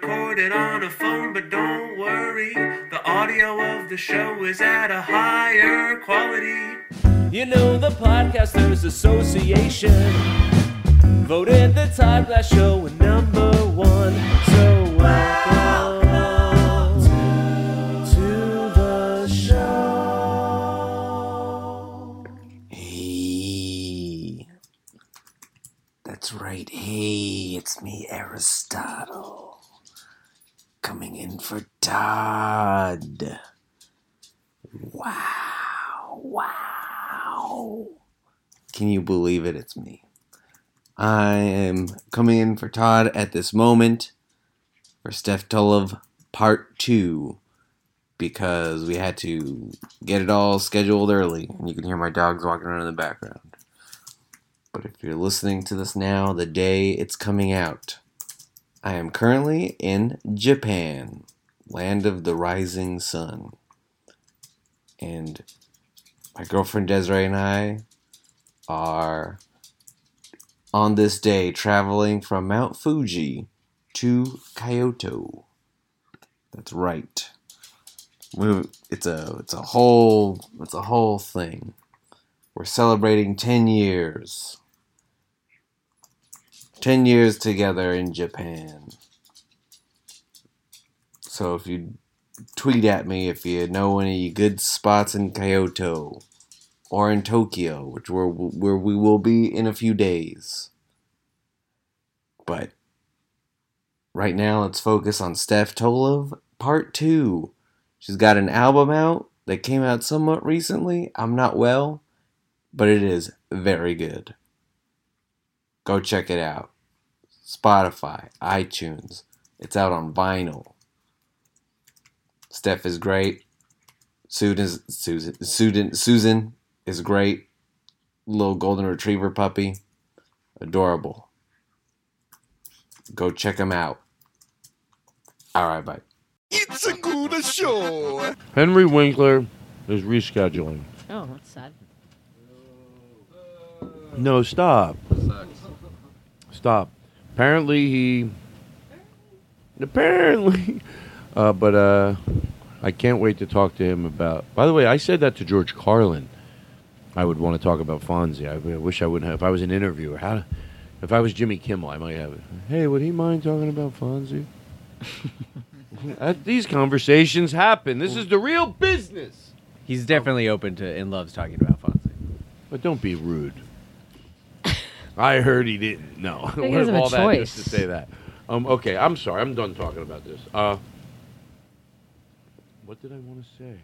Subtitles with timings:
[0.00, 2.52] recorded on a phone, but don't worry.
[2.90, 6.76] The audio of the show is at a higher quality.
[7.30, 10.12] You know, the Podcasters Association
[11.24, 14.12] voted the Todd Glass Show a number one.
[14.44, 16.10] So welcome
[18.12, 18.28] to
[18.74, 20.16] the show.
[22.68, 24.46] Hey.
[26.04, 26.68] That's right.
[26.68, 29.45] Hey, it's me, Aristotle.
[30.86, 33.40] Coming in for Todd.
[34.92, 36.20] Wow.
[36.22, 37.88] Wow.
[38.72, 39.56] Can you believe it?
[39.56, 40.04] It's me.
[40.96, 44.12] I am coming in for Todd at this moment
[45.02, 47.36] for Steph Tolev Part 2
[48.16, 49.72] because we had to
[50.04, 51.50] get it all scheduled early.
[51.58, 53.56] And you can hear my dogs walking around in the background.
[54.70, 57.98] But if you're listening to this now, the day it's coming out,
[58.86, 61.24] I am currently in Japan,
[61.68, 63.50] land of the rising sun.
[65.00, 65.42] And
[66.38, 67.80] my girlfriend Desiree and I
[68.68, 69.40] are
[70.72, 73.48] on this day traveling from Mount Fuji
[73.94, 75.46] to Kyoto.
[76.52, 77.28] That's right.
[78.88, 81.74] It's a it's a whole it's a whole thing.
[82.54, 84.58] We're celebrating 10 years.
[86.86, 88.90] 10 years together in Japan.
[91.20, 91.94] So if you
[92.54, 96.20] tweet at me if you know any good spots in Kyoto
[96.88, 100.70] or in Tokyo, which where where we will be in a few days.
[102.46, 102.70] But
[104.14, 107.52] right now, let's focus on Steph Tolev Part Two.
[107.98, 111.10] She's got an album out that came out somewhat recently.
[111.16, 112.04] I'm not well,
[112.72, 114.36] but it is very good.
[115.82, 116.70] Go check it out.
[117.46, 119.22] Spotify, iTunes.
[119.60, 120.72] It's out on vinyl.
[122.50, 123.44] Steph is great.
[124.26, 126.54] Susan, Susan, Susan, Susan
[126.86, 127.48] is great.
[128.26, 129.76] Little golden retriever puppy.
[130.60, 131.28] Adorable.
[133.14, 134.00] Go check them out.
[135.54, 136.00] All right, bye.
[136.50, 138.34] It's a good show.
[138.56, 139.46] Henry Winkler
[139.86, 140.82] is rescheduling.
[141.08, 141.72] Oh, that's sad.
[144.16, 144.96] No, stop.
[146.50, 146.90] Stop.
[147.36, 148.30] Apparently he.
[149.78, 150.80] Apparently,
[151.36, 152.16] uh, but uh,
[152.80, 154.46] I can't wait to talk to him about.
[154.54, 156.30] By the way, I said that to George Carlin.
[157.14, 158.48] I would want to talk about Fonzie.
[158.48, 159.40] I, I wish I wouldn't have.
[159.40, 160.44] If I was an interviewer, how?
[161.02, 162.32] If I was Jimmy Kimmel, I might have.
[162.32, 162.40] it.
[162.70, 164.46] Hey, would he mind talking about Fonzie?
[166.44, 167.98] These conversations happen.
[167.98, 169.52] This is the real business.
[169.84, 172.10] He's definitely open to and loves talking about Fonzie.
[172.70, 173.52] But don't be rude.
[175.16, 176.18] I heard he didn't.
[176.18, 178.08] No, think What doesn't if have a all that is to say that.
[178.48, 179.40] Um, okay, I'm sorry.
[179.40, 180.40] I'm done talking about this.
[180.52, 180.76] Uh,
[182.84, 183.74] what did I want to say?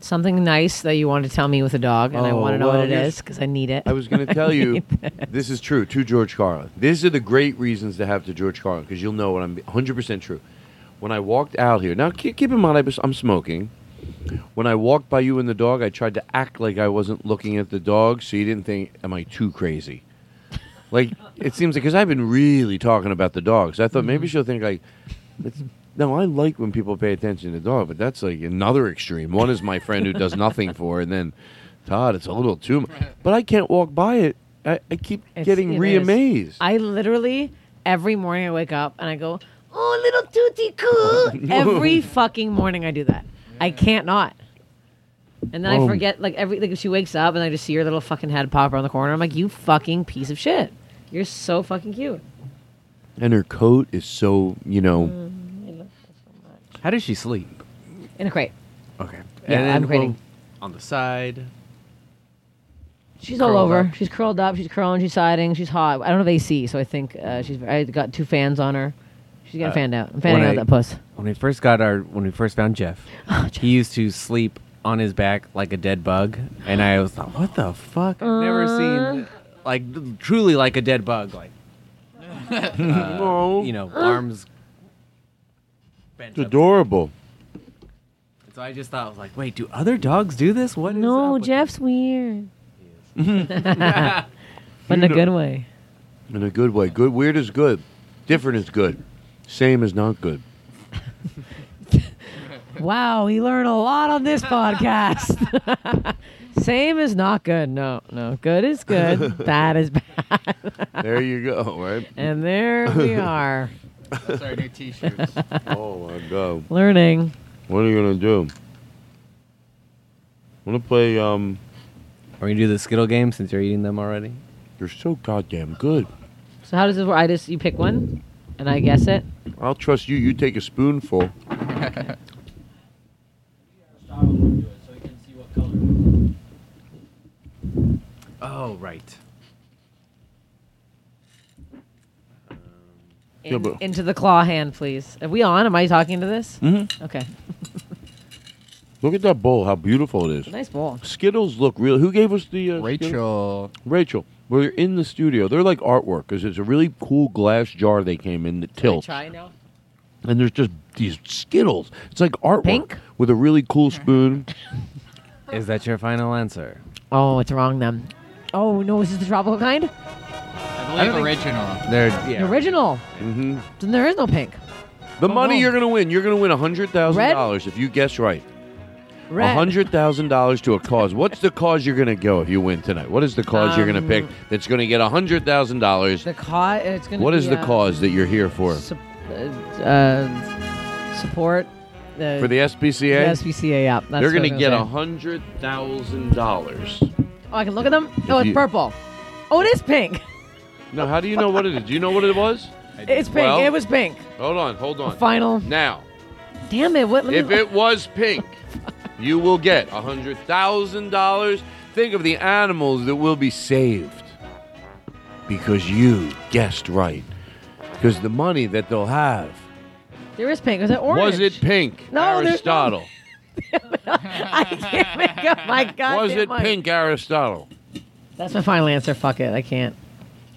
[0.00, 2.54] Something nice that you want to tell me with a dog, and I Oh, want
[2.54, 3.84] to know well, what it is because I need it.
[3.86, 4.82] I was going to tell you,
[5.28, 6.70] this is true to George Carlin.
[6.76, 9.56] These are the great reasons to have to George Carlin because you'll know what I'm
[9.58, 10.40] 100% true.
[10.98, 13.70] When I walked out here, now keep, keep in mind I was, I'm smoking.
[14.54, 17.24] When I walked by you and the dog, I tried to act like I wasn't
[17.24, 20.02] looking at the dog so you didn't think, am I too crazy?
[20.92, 23.80] Like, it seems like, because I've been really talking about the dogs.
[23.80, 24.80] I thought maybe she'll think, like,
[25.44, 25.60] it's,
[25.96, 29.32] no, I like when people pay attention to the dog, but that's like another extreme.
[29.32, 31.32] One is my friend who does nothing for, it, and then
[31.86, 32.90] Todd, it's a little too much.
[33.22, 34.36] But I can't walk by it.
[34.64, 36.58] I, I keep It's- getting it re-amazed.
[36.60, 37.52] I literally
[37.84, 39.40] every morning I wake up and I go,
[39.74, 43.24] "Oh, little tutti coo." every fucking morning I do that.
[43.60, 44.36] I can't not.
[45.52, 47.64] And then I Um, forget, like every like if she wakes up and I just
[47.64, 49.12] see her little fucking head pop around the corner.
[49.12, 50.72] I'm like, "You fucking piece of shit!
[51.12, 52.20] You're so fucking cute."
[53.20, 55.86] and her coat is so, you know, Mm.
[56.82, 57.62] How does she sleep?
[58.18, 58.50] In a crate.
[58.98, 59.18] Okay.
[59.48, 60.16] Yeah, and then, I'm crating.
[60.60, 61.44] on the side.
[63.20, 63.80] She's all over.
[63.80, 63.94] up.
[63.94, 64.56] She's curled up.
[64.56, 65.00] She's curling.
[65.00, 65.54] She's siding.
[65.54, 66.00] She's hot.
[66.02, 67.62] I don't have AC, so I think uh, she's.
[67.62, 68.92] I got two fans on her.
[69.44, 70.10] She's getting Uh, fanned out.
[70.14, 70.96] I'm fanning out I- that puss.
[71.14, 74.58] When we first got our, when we first found Jeff, Oh, he used to sleep
[74.84, 76.36] on his back like a dead bug,
[76.66, 78.20] and I was like, "What the fuck?
[78.22, 78.78] I've never Uh.
[78.78, 79.28] seen
[79.64, 81.50] like truly like a dead bug, like
[82.50, 84.46] uh, you know, arms."
[86.16, 86.46] bent it's up.
[86.46, 87.10] adorable.
[88.54, 90.76] So I just thought, I was like, "Wait, do other dogs do this?
[90.76, 92.48] What is No, up with Jeff's weird.
[93.16, 93.24] but
[94.90, 95.66] in a good way.
[96.32, 96.88] In a good way.
[96.88, 97.82] Good, weird is good.
[98.26, 99.02] Different is good.
[99.46, 100.42] Same is not good.
[102.80, 106.16] Wow, we learn a lot on this podcast.
[106.62, 107.68] Same is not good.
[107.68, 108.38] No, no.
[108.40, 109.36] Good is good.
[109.44, 110.02] Bad is bad.
[111.02, 112.06] There you go, right?
[112.16, 113.70] and there we are.
[114.26, 115.32] That's our new T-shirts.
[115.68, 116.64] oh my god.
[116.70, 117.32] Learning.
[117.68, 118.48] What are you gonna do?
[120.64, 121.58] Wanna play um
[122.40, 124.32] Are we gonna do the Skittle game since you're eating them already?
[124.78, 126.06] you're so goddamn good.
[126.64, 127.16] So how does this work?
[127.16, 128.22] I just you pick one
[128.58, 129.24] and I guess it.
[129.60, 130.16] I'll trust you.
[130.16, 131.30] You take a spoonful.
[138.40, 139.16] Oh, right.
[143.44, 145.16] Yeah, In- but- into the claw hand, please.
[145.20, 145.66] Are we on?
[145.66, 146.58] Am I talking to this?
[146.62, 147.02] Mhm.
[147.02, 147.26] Okay.
[149.02, 149.64] Look at that bowl.
[149.64, 150.52] How beautiful it is.
[150.52, 151.00] Nice bowl.
[151.02, 151.98] Skittles look real.
[151.98, 152.84] Who gave us the uh, Skittles?
[153.10, 153.70] Rachel.
[153.84, 154.24] Rachel.
[154.48, 155.48] We're in the studio.
[155.48, 158.78] They're like artwork because it's a really cool glass jar they came in that Can
[158.78, 159.06] I tilts.
[159.06, 159.50] try now?
[160.22, 161.90] And there's just these Skittles.
[162.12, 162.96] It's like artwork Pink?
[163.18, 164.46] with a really cool spoon.
[165.52, 166.80] Is that your final answer?
[167.12, 168.08] Oh, it's wrong then.
[168.54, 169.88] Oh no, is this the tropical kind?
[169.88, 171.76] I believe original.
[171.90, 172.48] They're The yeah.
[172.50, 172.96] original.
[172.96, 174.52] hmm Then there is no pink.
[175.20, 175.60] The Oh, money no.
[175.60, 176.10] you're going to win.
[176.10, 178.42] You're going to win hundred thousand dollars if you guess right.
[179.30, 179.54] Red.
[179.54, 181.14] hundred thousand dollars to a cause.
[181.14, 183.10] What's the cause you're going to go if you win tonight?
[183.10, 185.78] What is the cause you're going to pick Um, that's going to get hundred thousand
[185.78, 186.24] dollars?
[186.24, 186.82] The cause.
[186.84, 187.22] It's gonna.
[187.22, 188.74] What be, is the uh, cause that you're here for?
[188.74, 188.98] sup-
[189.30, 191.66] uh, uh, support
[192.18, 193.36] the For the SPCA?
[193.36, 193.84] The SPCA.
[193.84, 197.02] Yeah, that's They're going to get a hundred thousand dollars.
[197.52, 198.08] Oh, I can look at them.
[198.28, 198.92] Oh, it's you- purple.
[199.50, 200.20] Oh, it is pink.
[200.92, 201.82] No, how do you know what it is?
[201.84, 202.68] Do you know what it was?
[202.98, 203.36] It's pink.
[203.46, 204.18] Well- it was pink.
[204.38, 205.16] Hold on, hold on.
[205.16, 205.60] Final.
[205.60, 206.02] Now,
[206.70, 207.08] Damn it!
[207.08, 207.24] What?
[207.24, 208.44] let me- if it was pink,
[209.18, 211.62] you will get a hundred thousand dollars.
[211.94, 214.22] Think of the animals that will be saved
[215.46, 217.22] because you guessed right.
[217.92, 219.50] Because the money that they'll have
[220.36, 220.82] there is pink.
[220.82, 221.32] Was it orange?
[221.32, 222.12] was it pink?
[222.12, 223.04] No, Aristotle.
[224.06, 226.22] I can't make up my god.
[226.22, 227.68] was it pink, Aristotle?
[228.36, 229.14] That's my final answer.
[229.14, 229.52] Fuck it.
[229.52, 229.94] I can't.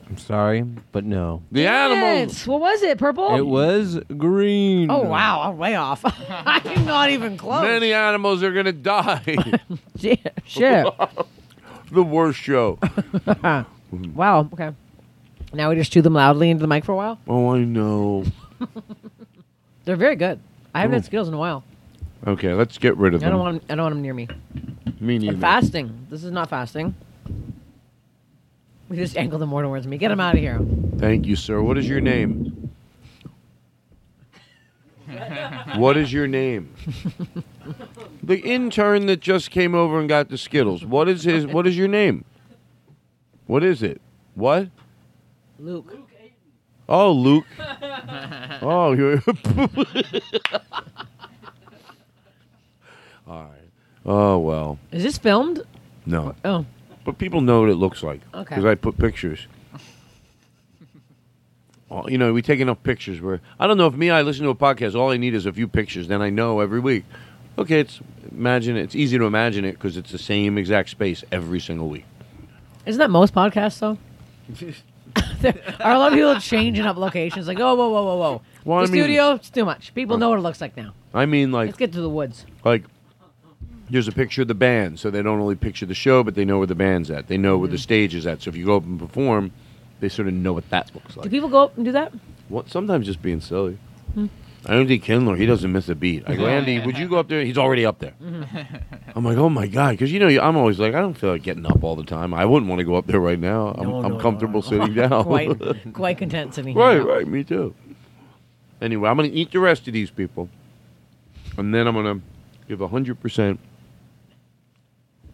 [0.08, 1.42] I'm sorry, but no.
[1.52, 2.46] The animals.
[2.46, 2.98] What was it?
[2.98, 3.36] Purple.
[3.36, 4.92] It was green.
[4.92, 6.04] Oh wow, I'm way off.
[6.30, 7.64] I'm not even close.
[7.64, 9.24] Many animals are gonna die.
[10.00, 10.34] Shit.
[10.46, 10.88] Shit.
[11.92, 12.78] the worst show.
[13.92, 14.48] wow.
[14.54, 14.72] Okay.
[15.54, 17.20] Now we just chew them loudly into the mic for a while.
[17.28, 18.26] Oh, I know.
[19.86, 20.40] They're very good.
[20.74, 20.98] I haven't Cool.
[21.00, 21.64] had Skittles in a while.
[22.28, 23.34] Okay, let's get rid of I them.
[23.34, 24.28] don't want 'em- I don't want them near me.
[25.00, 25.34] Me neither.
[25.34, 26.08] I'm fasting.
[26.10, 26.96] This is not fasting.
[28.90, 29.98] We just angled them more towards me.
[29.98, 30.60] Get them out of here.
[30.98, 31.62] Thank you, sir.
[31.62, 32.70] What is your name?
[35.76, 36.74] What is your name?
[38.24, 40.84] the intern that just came over and got the Skittles.
[40.84, 41.46] What is his?
[41.46, 42.26] What is your name?
[43.46, 44.02] What is it?
[44.34, 44.70] What?
[45.60, 46.05] Luke.
[46.88, 47.46] Oh, Luke.
[48.62, 49.22] Oh, you're.
[53.28, 53.52] All right.
[54.06, 54.80] Oh well.
[54.92, 55.62] Is this filmed?
[56.06, 56.36] No.
[56.46, 56.66] Oh.
[57.04, 58.22] But people know what it looks like.
[58.34, 58.44] Okay.
[58.56, 59.48] Because I put pictures.
[61.92, 64.44] Oh, you know, we take enough pictures where I don't know if me I listen
[64.46, 64.96] to a podcast.
[64.96, 67.06] All I need is a few pictures, then I know every week.
[67.60, 68.00] Okay, it's
[68.32, 72.06] imagine it's easy to imagine it because it's the same exact space every single week.
[72.88, 74.00] Isn't that most podcasts though?
[75.42, 77.48] There are a lot of people changing up locations.
[77.48, 78.42] Like, oh, whoa, whoa, whoa, whoa.
[78.64, 79.94] Well, the I mean- studio, it's too much.
[79.94, 80.94] People know what it looks like now.
[81.14, 82.46] I mean, like Let's get to the woods.
[82.64, 82.84] like
[83.90, 86.44] there's a picture of the band, so they don't only picture the show, but they
[86.44, 87.28] know where the band's at.
[87.28, 87.74] They know where Mm-hmm.
[87.74, 88.42] the stage is at.
[88.42, 89.52] So if you go up and perform,
[90.00, 91.16] they sort of know what that looks like.
[91.16, 91.32] Do like.
[91.32, 92.12] people go up and do that?
[92.50, 92.70] What?
[92.70, 93.78] Sometimes just being silly.
[94.66, 94.74] Hmm.
[94.74, 96.24] Andy Kindler, he doesn't miss a beat.
[96.28, 97.44] I go, Andy, would you go up there?
[97.44, 98.14] He's already up there.
[99.16, 101.44] I'm like, oh my god, because you know, I'm always like, I don't feel like
[101.44, 102.34] getting up all the time.
[102.34, 103.76] I wouldn't want to go up there right now.
[103.78, 105.24] I'm, No, I'm no, comfortable sitting down.
[105.24, 106.82] quite, quite content sitting here.
[106.84, 107.74] right, right, me too.
[108.82, 110.50] Anyway, I'm gonna eat the rest of these people,
[111.58, 112.20] and then I'm gonna
[112.68, 113.60] give hundred percent.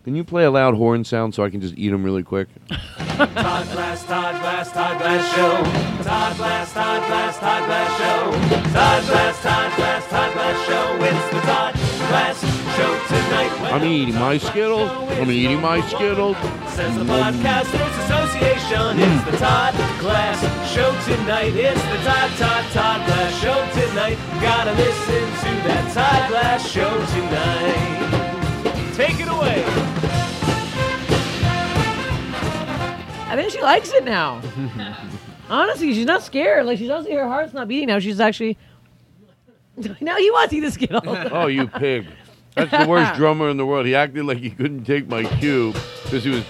[0.03, 2.47] Can you play a loud horn sound so I can just eat them really quick?
[2.69, 6.03] Todd Glass, Todd Glass, Todd Glass Show.
[6.03, 8.31] Todd Glass, Todd Glass, Todd Glass Show.
[8.73, 11.05] Todd Glass, Todd Glass, Todd Glass Show.
[11.05, 11.73] It's the Todd
[12.09, 12.41] Glass
[12.75, 13.71] Show tonight.
[13.73, 14.89] I'm eating my Skittles.
[14.89, 16.35] I'm eating my Skittles.
[16.73, 18.97] Says the Podcasters Association.
[18.97, 20.41] It's the Todd Glass
[20.73, 21.53] Show tonight.
[21.55, 24.17] It's the Todd, Todd, Todd Glass Show tonight.
[24.41, 28.20] Gotta listen to that Todd Glass Show tonight.
[29.07, 29.63] Take it away.
[33.25, 34.43] I think she likes it now.
[35.49, 36.67] Honestly, she's not scared.
[36.67, 37.97] Like she's honestly, her heart's not beating now.
[37.97, 38.59] She's actually.
[40.01, 41.03] now he wants to eat the Skittles.
[41.31, 42.05] Oh, you pig.
[42.53, 43.87] That's the worst drummer in the world.
[43.87, 46.43] He acted like he couldn't take my cue because he was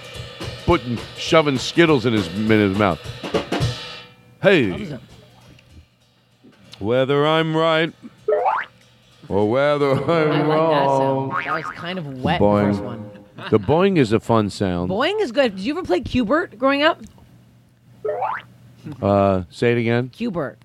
[0.66, 3.00] putting, shoving Skittles in his, in his mouth.
[4.42, 4.98] Hey,
[6.78, 7.94] whether I'm right
[9.28, 11.28] or whether I I'm like that wrong.
[11.44, 12.40] That was kind of wet.
[12.40, 12.66] Boing.
[12.68, 13.10] The first one.
[13.50, 14.90] The boing is a fun sound.
[14.90, 15.56] Boing is good.
[15.56, 17.00] Did you ever play Qbert growing up?
[19.00, 20.10] Uh, say it again.
[20.10, 20.56] Qbert.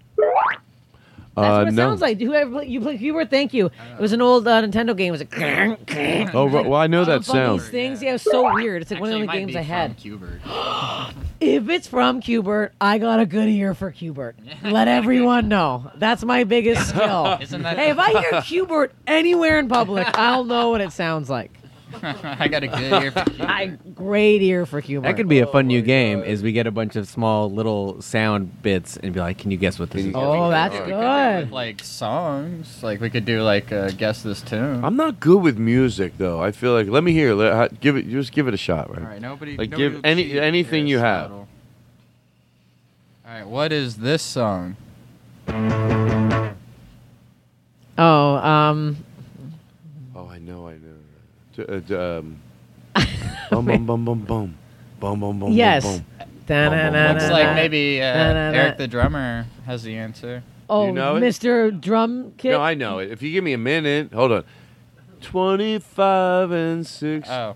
[1.37, 1.89] That's Uh, what it no.
[1.89, 2.19] sounds like.
[2.19, 3.67] Whoever play, you play Qbert, thank you.
[3.67, 5.13] It was an old uh, Nintendo game.
[5.13, 6.35] It was like.
[6.35, 7.61] Oh, ri- well, I know that Some funny sound.
[7.71, 8.01] things.
[8.01, 8.81] Yeah, it was so weird.
[8.81, 9.97] It's like one of the only it might games be I from had.
[9.99, 11.13] Qbert.
[11.39, 14.33] If it's from Qbert, I got a good ear for Qbert.
[14.63, 15.91] Let everyone know.
[15.95, 17.37] That's my biggest skill.
[17.39, 21.29] Isn't that- hey, if I hear Qbert anywhere in public, I'll know what it sounds
[21.29, 21.51] like.
[22.03, 23.45] I got a good ear for Qbert.
[23.45, 23.65] I
[23.95, 25.03] great ear for Qbert.
[25.03, 26.21] That could be a fun new game.
[26.23, 29.57] Is we get a bunch of small little sound bits and be like, "Can you
[29.57, 31.51] guess what this is?" Oh, that's We could do it good.
[31.51, 34.83] like songs, like we could do like uh, guess this tune.
[34.83, 36.41] I'm not good with music though.
[36.41, 37.33] I feel like let me hear.
[37.33, 38.09] Let, ha- give it.
[38.09, 38.99] Just give it a shot, right?
[39.01, 39.55] All right, nobody.
[39.57, 40.37] Like nobody give will any cheat.
[40.37, 41.27] anything you have.
[41.27, 41.47] Scuttle.
[43.25, 44.75] All right, what is this song?
[47.97, 48.97] Oh, um,
[50.15, 50.79] Oh, I know, I know.
[50.79, 52.39] T- uh, d- um,
[53.51, 54.57] bum bum bum bum bum,
[54.99, 55.51] bum bum bum.
[55.51, 55.83] yes.
[55.85, 56.05] Bum,
[56.47, 57.11] Da-na-na-na-na.
[57.13, 58.57] Looks like maybe uh, Da-na-na.
[58.57, 60.43] Eric the drummer has the answer.
[60.69, 61.21] Oh, You know it?
[61.21, 61.77] Mr.
[61.79, 62.33] Drum.
[62.37, 62.51] Kit.
[62.51, 63.11] No, I know it.
[63.11, 64.43] If you give me a minute, hold on.
[65.21, 67.27] Twenty-five and six.
[67.29, 67.55] Oh,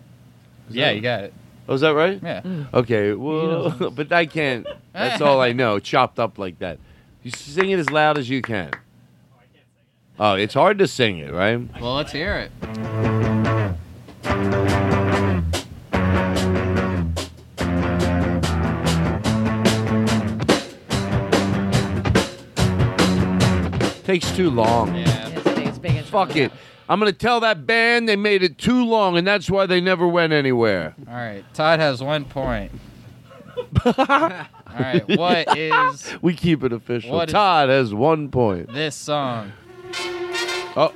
[0.69, 1.33] Is yeah, that- you got it.
[1.69, 2.19] Oh, is that right?
[2.21, 2.41] Yeah.
[2.73, 3.13] Okay.
[3.13, 4.67] Well, but I can't.
[4.93, 5.79] That's all I know.
[5.79, 6.79] Chopped up like that.
[7.23, 8.71] You sing it as loud as you can.
[8.73, 10.19] Oh, I can't sing it.
[10.19, 11.59] Oh, it's hard to sing it, right?
[11.79, 12.51] Well, let's hear it.
[24.03, 24.93] Takes too long.
[24.95, 25.27] Yeah.
[25.29, 26.51] It's big, it's big, it's Fuck it.
[26.89, 30.05] I'm gonna tell that band they made it too long, and that's why they never
[30.05, 30.93] went anywhere.
[31.07, 32.71] All right, Todd has one point.
[33.85, 33.95] All
[34.77, 37.25] right, what is We keep it official.
[37.27, 38.73] Todd has one point.
[38.73, 39.53] this song?
[40.75, 40.93] Oh,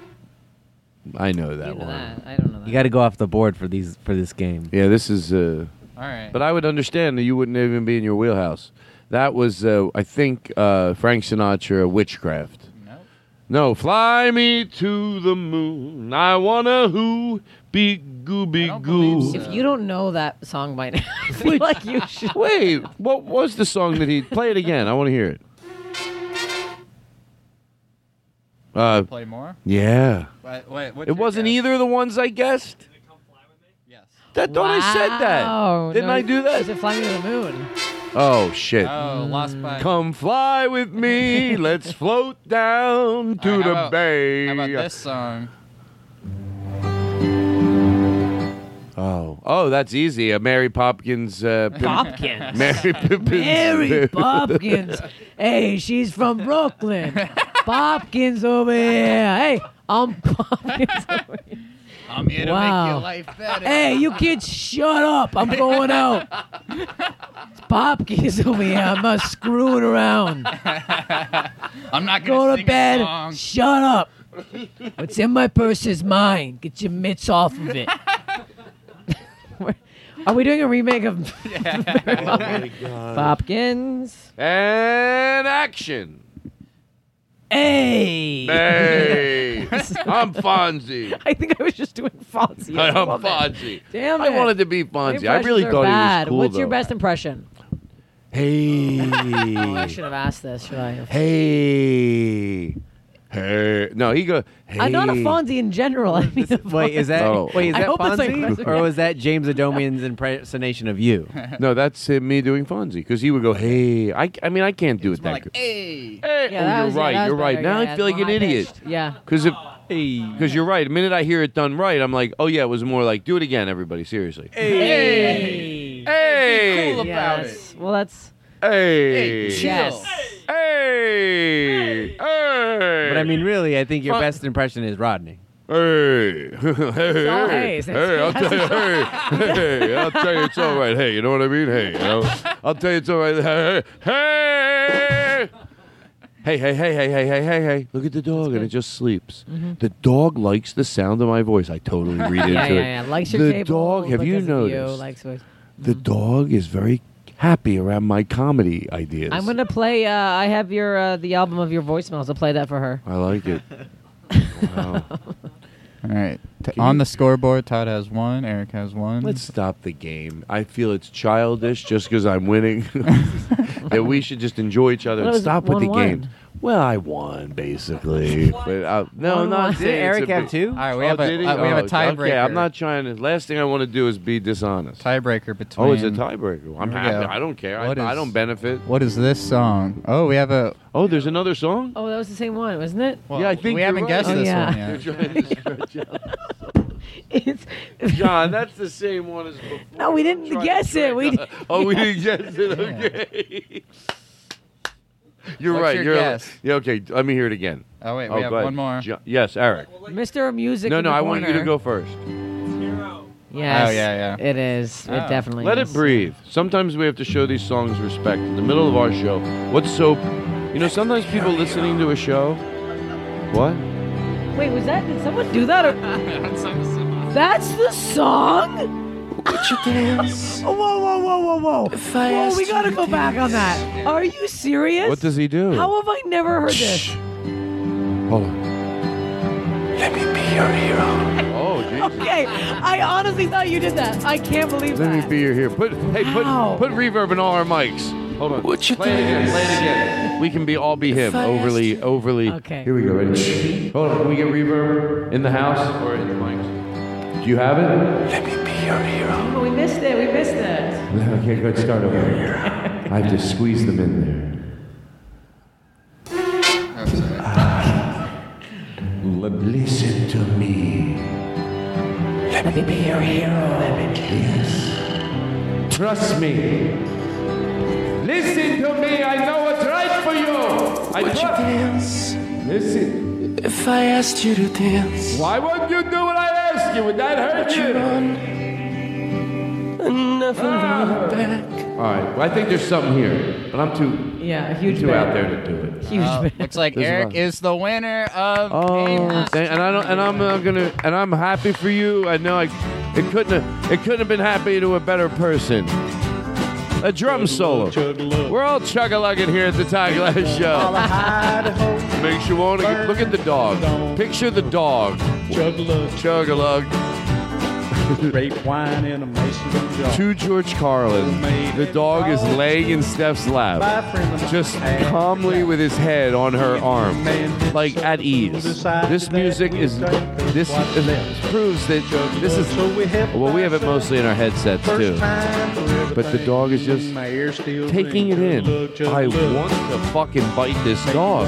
[1.17, 1.87] I know You that know one.
[1.87, 2.23] that.
[2.25, 2.67] I don't know that.
[2.67, 4.69] You got to go off the board for these for this game.
[4.71, 5.31] Yeah, this is.
[5.33, 5.65] Uh,
[5.97, 6.29] All right.
[6.33, 8.71] but I would understand that you wouldn't even be in your wheelhouse.
[9.11, 12.99] That was, uh, I think, uh, Frank Sinatra, "Witchcraft." Nope.
[13.47, 16.11] No, fly me to the moon.
[16.11, 19.19] I wanna who be gooby don't goo.
[19.19, 22.33] believe If you don't know that song by now, I feel like you should.
[22.33, 24.87] Wait, what was the song that he play it again?
[24.87, 25.41] I want to hear it.
[28.75, 29.55] Uh, Play more.
[29.65, 30.25] yeah.
[30.43, 31.51] Wait, wait, what's It your wasn't guess?
[31.53, 32.87] either of the ones I guessed.
[33.89, 34.01] Yes.
[34.33, 35.19] That thought I said Wow.
[35.87, 35.93] that.
[35.93, 36.65] Didn't No, I do She that?
[36.65, 37.67] said "Fly Me to the Moon."
[38.17, 38.85] Oh shit!
[38.87, 39.79] Oh, lost by.
[39.79, 41.55] Come fly with me.
[41.69, 44.47] Let's float down to All right, the about- bay.
[44.47, 45.49] How about this song?
[48.97, 50.31] Oh, oh, that's easy.
[50.31, 51.43] A Mary Popkins.
[51.43, 52.55] Uh, pimp- Popkins.
[52.57, 53.29] Mary Pippins.
[53.29, 55.01] Mary Popkins.
[55.37, 57.29] Hey, she's from Brooklyn.
[57.65, 59.37] Popkins over here.
[59.37, 61.59] Hey, I'm Popkins over here.
[62.07, 62.85] I'm here to Wow.
[62.85, 63.65] make your life better.
[63.65, 65.35] Hey, you kids, shut up.
[65.35, 66.27] I'm going out.
[66.69, 68.77] It's Popkins over here.
[68.77, 70.45] I'm not screwing around.
[71.91, 73.35] I'm not gonna Go to sing bed.
[73.35, 74.09] Shut up.
[74.95, 76.59] What's in my purse is mine.
[76.61, 77.89] Get your mitts off of it.
[80.27, 83.15] Are we doing a remake of Mary Popkins?
[83.15, 84.31] Popkins?
[84.37, 86.21] And action.
[87.51, 88.45] Hey.
[88.45, 89.61] Hey,
[90.05, 91.19] I'm Fonzie.
[91.25, 92.71] I think I was just doing Fonzie.
[92.79, 93.27] I'm I love it.
[93.27, 93.81] Fonzie.
[93.91, 95.29] Damn I wanted to be My Fonzie.
[95.29, 96.27] I really impressions are thought bad.
[96.27, 96.37] he was cool.
[96.39, 96.71] What's your though.
[96.71, 97.47] best impression?
[98.31, 98.99] Hey.
[99.57, 100.63] Oh, I should have asked this.
[100.65, 100.91] Should I?
[100.91, 101.09] have?
[101.09, 102.75] Hey.
[103.35, 103.89] Hey.
[103.93, 104.43] No, he go.
[104.65, 104.79] Hey.
[104.79, 106.15] I'm not a Fonzie in general.
[106.15, 107.49] I mean, Wait, is that Oh.
[107.53, 107.69] wait?
[107.69, 111.27] Is I that hope like Fonzie, or was that James Adomian's impersonation of you?
[111.59, 114.71] No, that's uh, me doing Fonzie because he would go, "Hey." I, I mean, I
[114.71, 115.55] can't do it More that like, good.
[115.55, 116.15] hey.
[116.17, 116.49] Hey.
[116.51, 117.13] Yeah, oh, that you're was- right.
[117.13, 117.61] that was you're right.
[117.61, 118.87] Now Yeah, I feel like an idiot high-pitched.
[118.87, 119.13] Yeah.
[119.25, 119.53] because if
[119.87, 120.83] because you're right.
[120.87, 123.23] The minute I hear it done right, I'm like, "Oh yeah, it was more like
[123.23, 124.03] do it again, everybody.
[124.03, 126.03] Seriously." Hey.
[126.05, 126.91] Hey.
[126.93, 127.75] Cool about Yes.
[127.77, 129.49] Well, that's Hey.
[129.51, 129.63] Chill.
[129.63, 130.03] yes.
[130.03, 130.34] Hey.
[130.95, 132.15] Hey.
[132.17, 135.39] But I mean, really, I think your Fon- best impression is Rodney.
[135.67, 137.85] Hey, hey, hey, all hey, Hayes.
[137.87, 140.95] hey, I'll tell you, hey, hey, I'll tell you it's all right.
[140.95, 141.67] Hey, you know what I mean?
[141.67, 142.21] Hey, you know,
[142.63, 143.83] I'll tell you it's all right.
[144.03, 145.49] Hey,
[146.43, 147.87] hey, hey, hey, hey, hey, hey, hey, hey, hey.
[147.93, 149.43] Look at the dog, and it just sleeps.
[149.49, 149.73] Mm-hmm.
[149.79, 151.71] The dog likes the sound of my voice.
[151.71, 152.75] I totally read into Yeah, it.
[152.75, 153.09] yeah, yeah.
[153.09, 154.01] Likes your the table.
[154.01, 154.09] dog.
[154.11, 154.99] Have you because of noticed?
[154.99, 155.41] likes yours.
[155.79, 156.01] the mm-hmm.
[156.01, 157.01] dog is very
[157.37, 159.29] happy around my comedy ideas.
[159.33, 160.05] I'm gonna play.
[160.05, 162.29] Uh, I have your uh, the album of your voicemails.
[162.29, 163.01] I'll play that for her.
[163.05, 163.61] I like it.
[164.75, 165.03] Wow.
[166.03, 166.39] All right.
[166.63, 168.45] T- Can on you- the scoreboard, Todd has one.
[168.45, 169.21] Eric has one.
[169.21, 170.45] Let's stop the game.
[170.49, 172.81] I feel it's childish just because I'm winning.
[173.91, 175.93] that we should just enjoy each other Well, and it stop with the 1-1.
[176.07, 176.29] game.
[176.65, 179.49] Well, I won basically, but uh, no, One-one.
[179.51, 180.69] not Did saying Eric a have big- two?
[180.69, 181.45] All right, we Oh, have a did he?
[181.45, 182.19] uh, we have a Oh, tiebreaker.
[182.21, 183.13] Okay, I'm not trying to.
[183.21, 184.99] Last thing I want to do is be dishonest.
[185.03, 185.87] tiebreaker between.
[185.87, 186.75] Oh, it's a tiebreaker.
[186.79, 187.25] I'm Here we happy.
[187.27, 187.31] go.
[187.31, 187.79] I don't care.
[187.79, 188.81] I, What I is- don't benefit.
[188.87, 190.01] What is this song?
[190.07, 190.73] Oh, we have a.
[190.95, 191.93] Oh, there's another song.
[191.95, 193.19] Oh, that was the same one, wasn't it?
[193.27, 194.09] Well, Yeah, I think we you're haven't right.
[194.09, 194.65] guessed Oh, this yeah.
[194.65, 195.03] one You're yet.
[195.03, 196.21] trying to stretch out.
[197.29, 197.65] It's,
[198.17, 199.79] John, that's the same one as before.
[199.97, 201.15] no, we didn't Trying to guess it.
[201.15, 202.79] We track- Oh, we didn't guess it.
[202.79, 203.83] Okay.
[205.59, 205.95] You're What's right.
[205.95, 206.51] your You're guess?
[206.63, 206.73] yeah.
[206.75, 207.83] Okay, let me hear it again.
[208.01, 208.65] Oh wait, oh, we have go ahead.
[208.65, 209.01] one more.
[209.01, 209.89] Jo- yes, Eric.
[210.03, 210.53] Mr.
[210.53, 210.89] Music.
[210.89, 211.65] No, in no, the I want you to corner.
[211.65, 212.11] go first.
[213.51, 213.87] Yes.
[213.87, 214.47] Oh, yeah, yeah.
[214.49, 215.07] It is.
[215.09, 215.13] Oh.
[215.13, 215.27] It ah.
[215.29, 215.63] definitely.
[215.63, 215.67] Is.
[215.67, 215.89] Let is.
[215.89, 216.35] it breathe.
[216.47, 218.41] Sometimes we have to show these songs respect.
[218.41, 219.39] In the middle of our show,
[219.71, 220.15] what's so?
[220.73, 222.55] You know, sometimes people listening to a show.
[223.53, 223.73] What?
[224.57, 225.05] Wait, was that?
[225.07, 225.85] Did someone do that?
[225.85, 225.93] Or,
[227.33, 229.04] that's the song.
[229.37, 230.61] Would you dance?
[230.63, 231.85] Oh, whoa, whoa, whoa, whoa, whoa!
[231.91, 234.05] If I Whoa, asked we you gotta to go back on that.
[234.07, 235.09] Are you serious?
[235.09, 235.73] What does he do?
[235.73, 237.07] How have I never heard this?
[238.29, 238.61] Hold on.
[239.97, 241.51] Let me be your hero.
[241.57, 242.21] Oh, Jesus.
[242.21, 244.23] Okay, I honestly thought you did that.
[244.25, 245.05] I can't believe that.
[245.05, 245.29] Let me that.
[245.29, 245.73] be your hero.
[245.73, 246.43] Put hey, put
[246.77, 248.11] put reverb in all our mics.
[248.37, 248.63] Hold on.
[248.63, 249.45] Would you Play it again.
[249.45, 249.51] dance?
[249.51, 250.41] Play it again.
[250.41, 251.33] We can be all be him.
[251.35, 252.49] I Overly, asked overly.
[252.51, 252.83] Okay.
[252.83, 253.13] Here we go.
[253.13, 253.89] Ready?
[253.91, 254.17] Hold on.
[254.19, 256.74] Can we get reverb in the house or in the mics?
[257.45, 257.83] Do you have it?
[258.31, 259.53] Let me be your hero.
[259.55, 260.17] Oh, we missed it.
[260.17, 260.95] We missed it.
[261.43, 261.77] Okay, good.
[261.77, 262.17] Start over.
[262.17, 264.51] I have to squeeze them in there.
[267.39, 268.51] Ah,
[269.21, 271.17] listen to me.
[272.51, 273.77] Let me be your hero.
[273.77, 275.95] Let me yes.
[275.95, 276.95] Trust me.
[278.25, 279.21] Listen to me.
[279.21, 280.47] I know what's right for you.
[281.13, 281.61] I Would you trust.
[281.61, 282.35] dance?
[282.65, 283.24] Listen.
[283.57, 285.37] If I asked you to dance.
[285.39, 287.03] Why wouldn't you do what I asked you?
[287.05, 287.93] Would that hurt Would you you?
[287.93, 288.35] run
[290.05, 291.85] and never look back?
[291.95, 292.23] All right.
[292.37, 295.15] Well, I think there's something here, but I'm too Yeah, a huge too bet.
[295.15, 296.03] out there to do it.
[296.05, 296.59] Huge Uh, bet.
[296.59, 297.35] looks like There's Eric lot.
[297.35, 301.15] is the winner of Oh, Game thank- and I don't, and I'm uh, gonna, and
[301.15, 302.27] I'm happy for you.
[302.29, 302.63] I know I,
[303.15, 305.85] it couldn't, have, it couldn't have been happy to a better person.
[307.05, 307.91] A drum solo.
[308.49, 310.91] We're all chug-a-lugging here at the Todd Glass Show.
[312.23, 314.17] Makes you want to look at the dog.
[314.17, 315.19] Picture the dog.
[316.17, 316.85] Chug-a-lug.
[318.31, 320.11] Great wine in a mason jar.
[320.13, 321.41] To George Carlin.
[321.75, 323.81] The dog is laying in Steph's lap,
[324.51, 324.77] just
[325.09, 327.23] calmly with his head on her arm,
[327.73, 328.83] like at ease.
[328.83, 332.03] This music is This, this proves that
[332.39, 335.17] this is well, we have it mostly in our headsets too.
[336.13, 337.13] But the dog is just
[337.91, 338.65] taking it in.
[339.07, 341.47] I want to fucking bite this dog.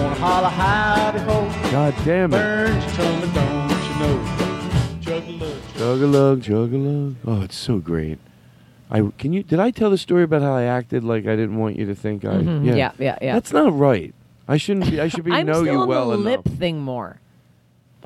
[1.72, 4.47] God damn it.
[5.88, 7.16] Chug-a-lug, chug-a-lug.
[7.26, 8.20] Oh, it's so great.
[8.92, 11.56] I can you did I tell the story about how I acted like I didn't
[11.58, 12.66] want you to think I Mhm.
[12.66, 13.34] Yeah, yeah, yeah.
[13.36, 14.14] That's not right.
[14.50, 16.46] I shouldn't be I should be I'm know still you on well the enough.
[16.46, 17.22] lip thing more.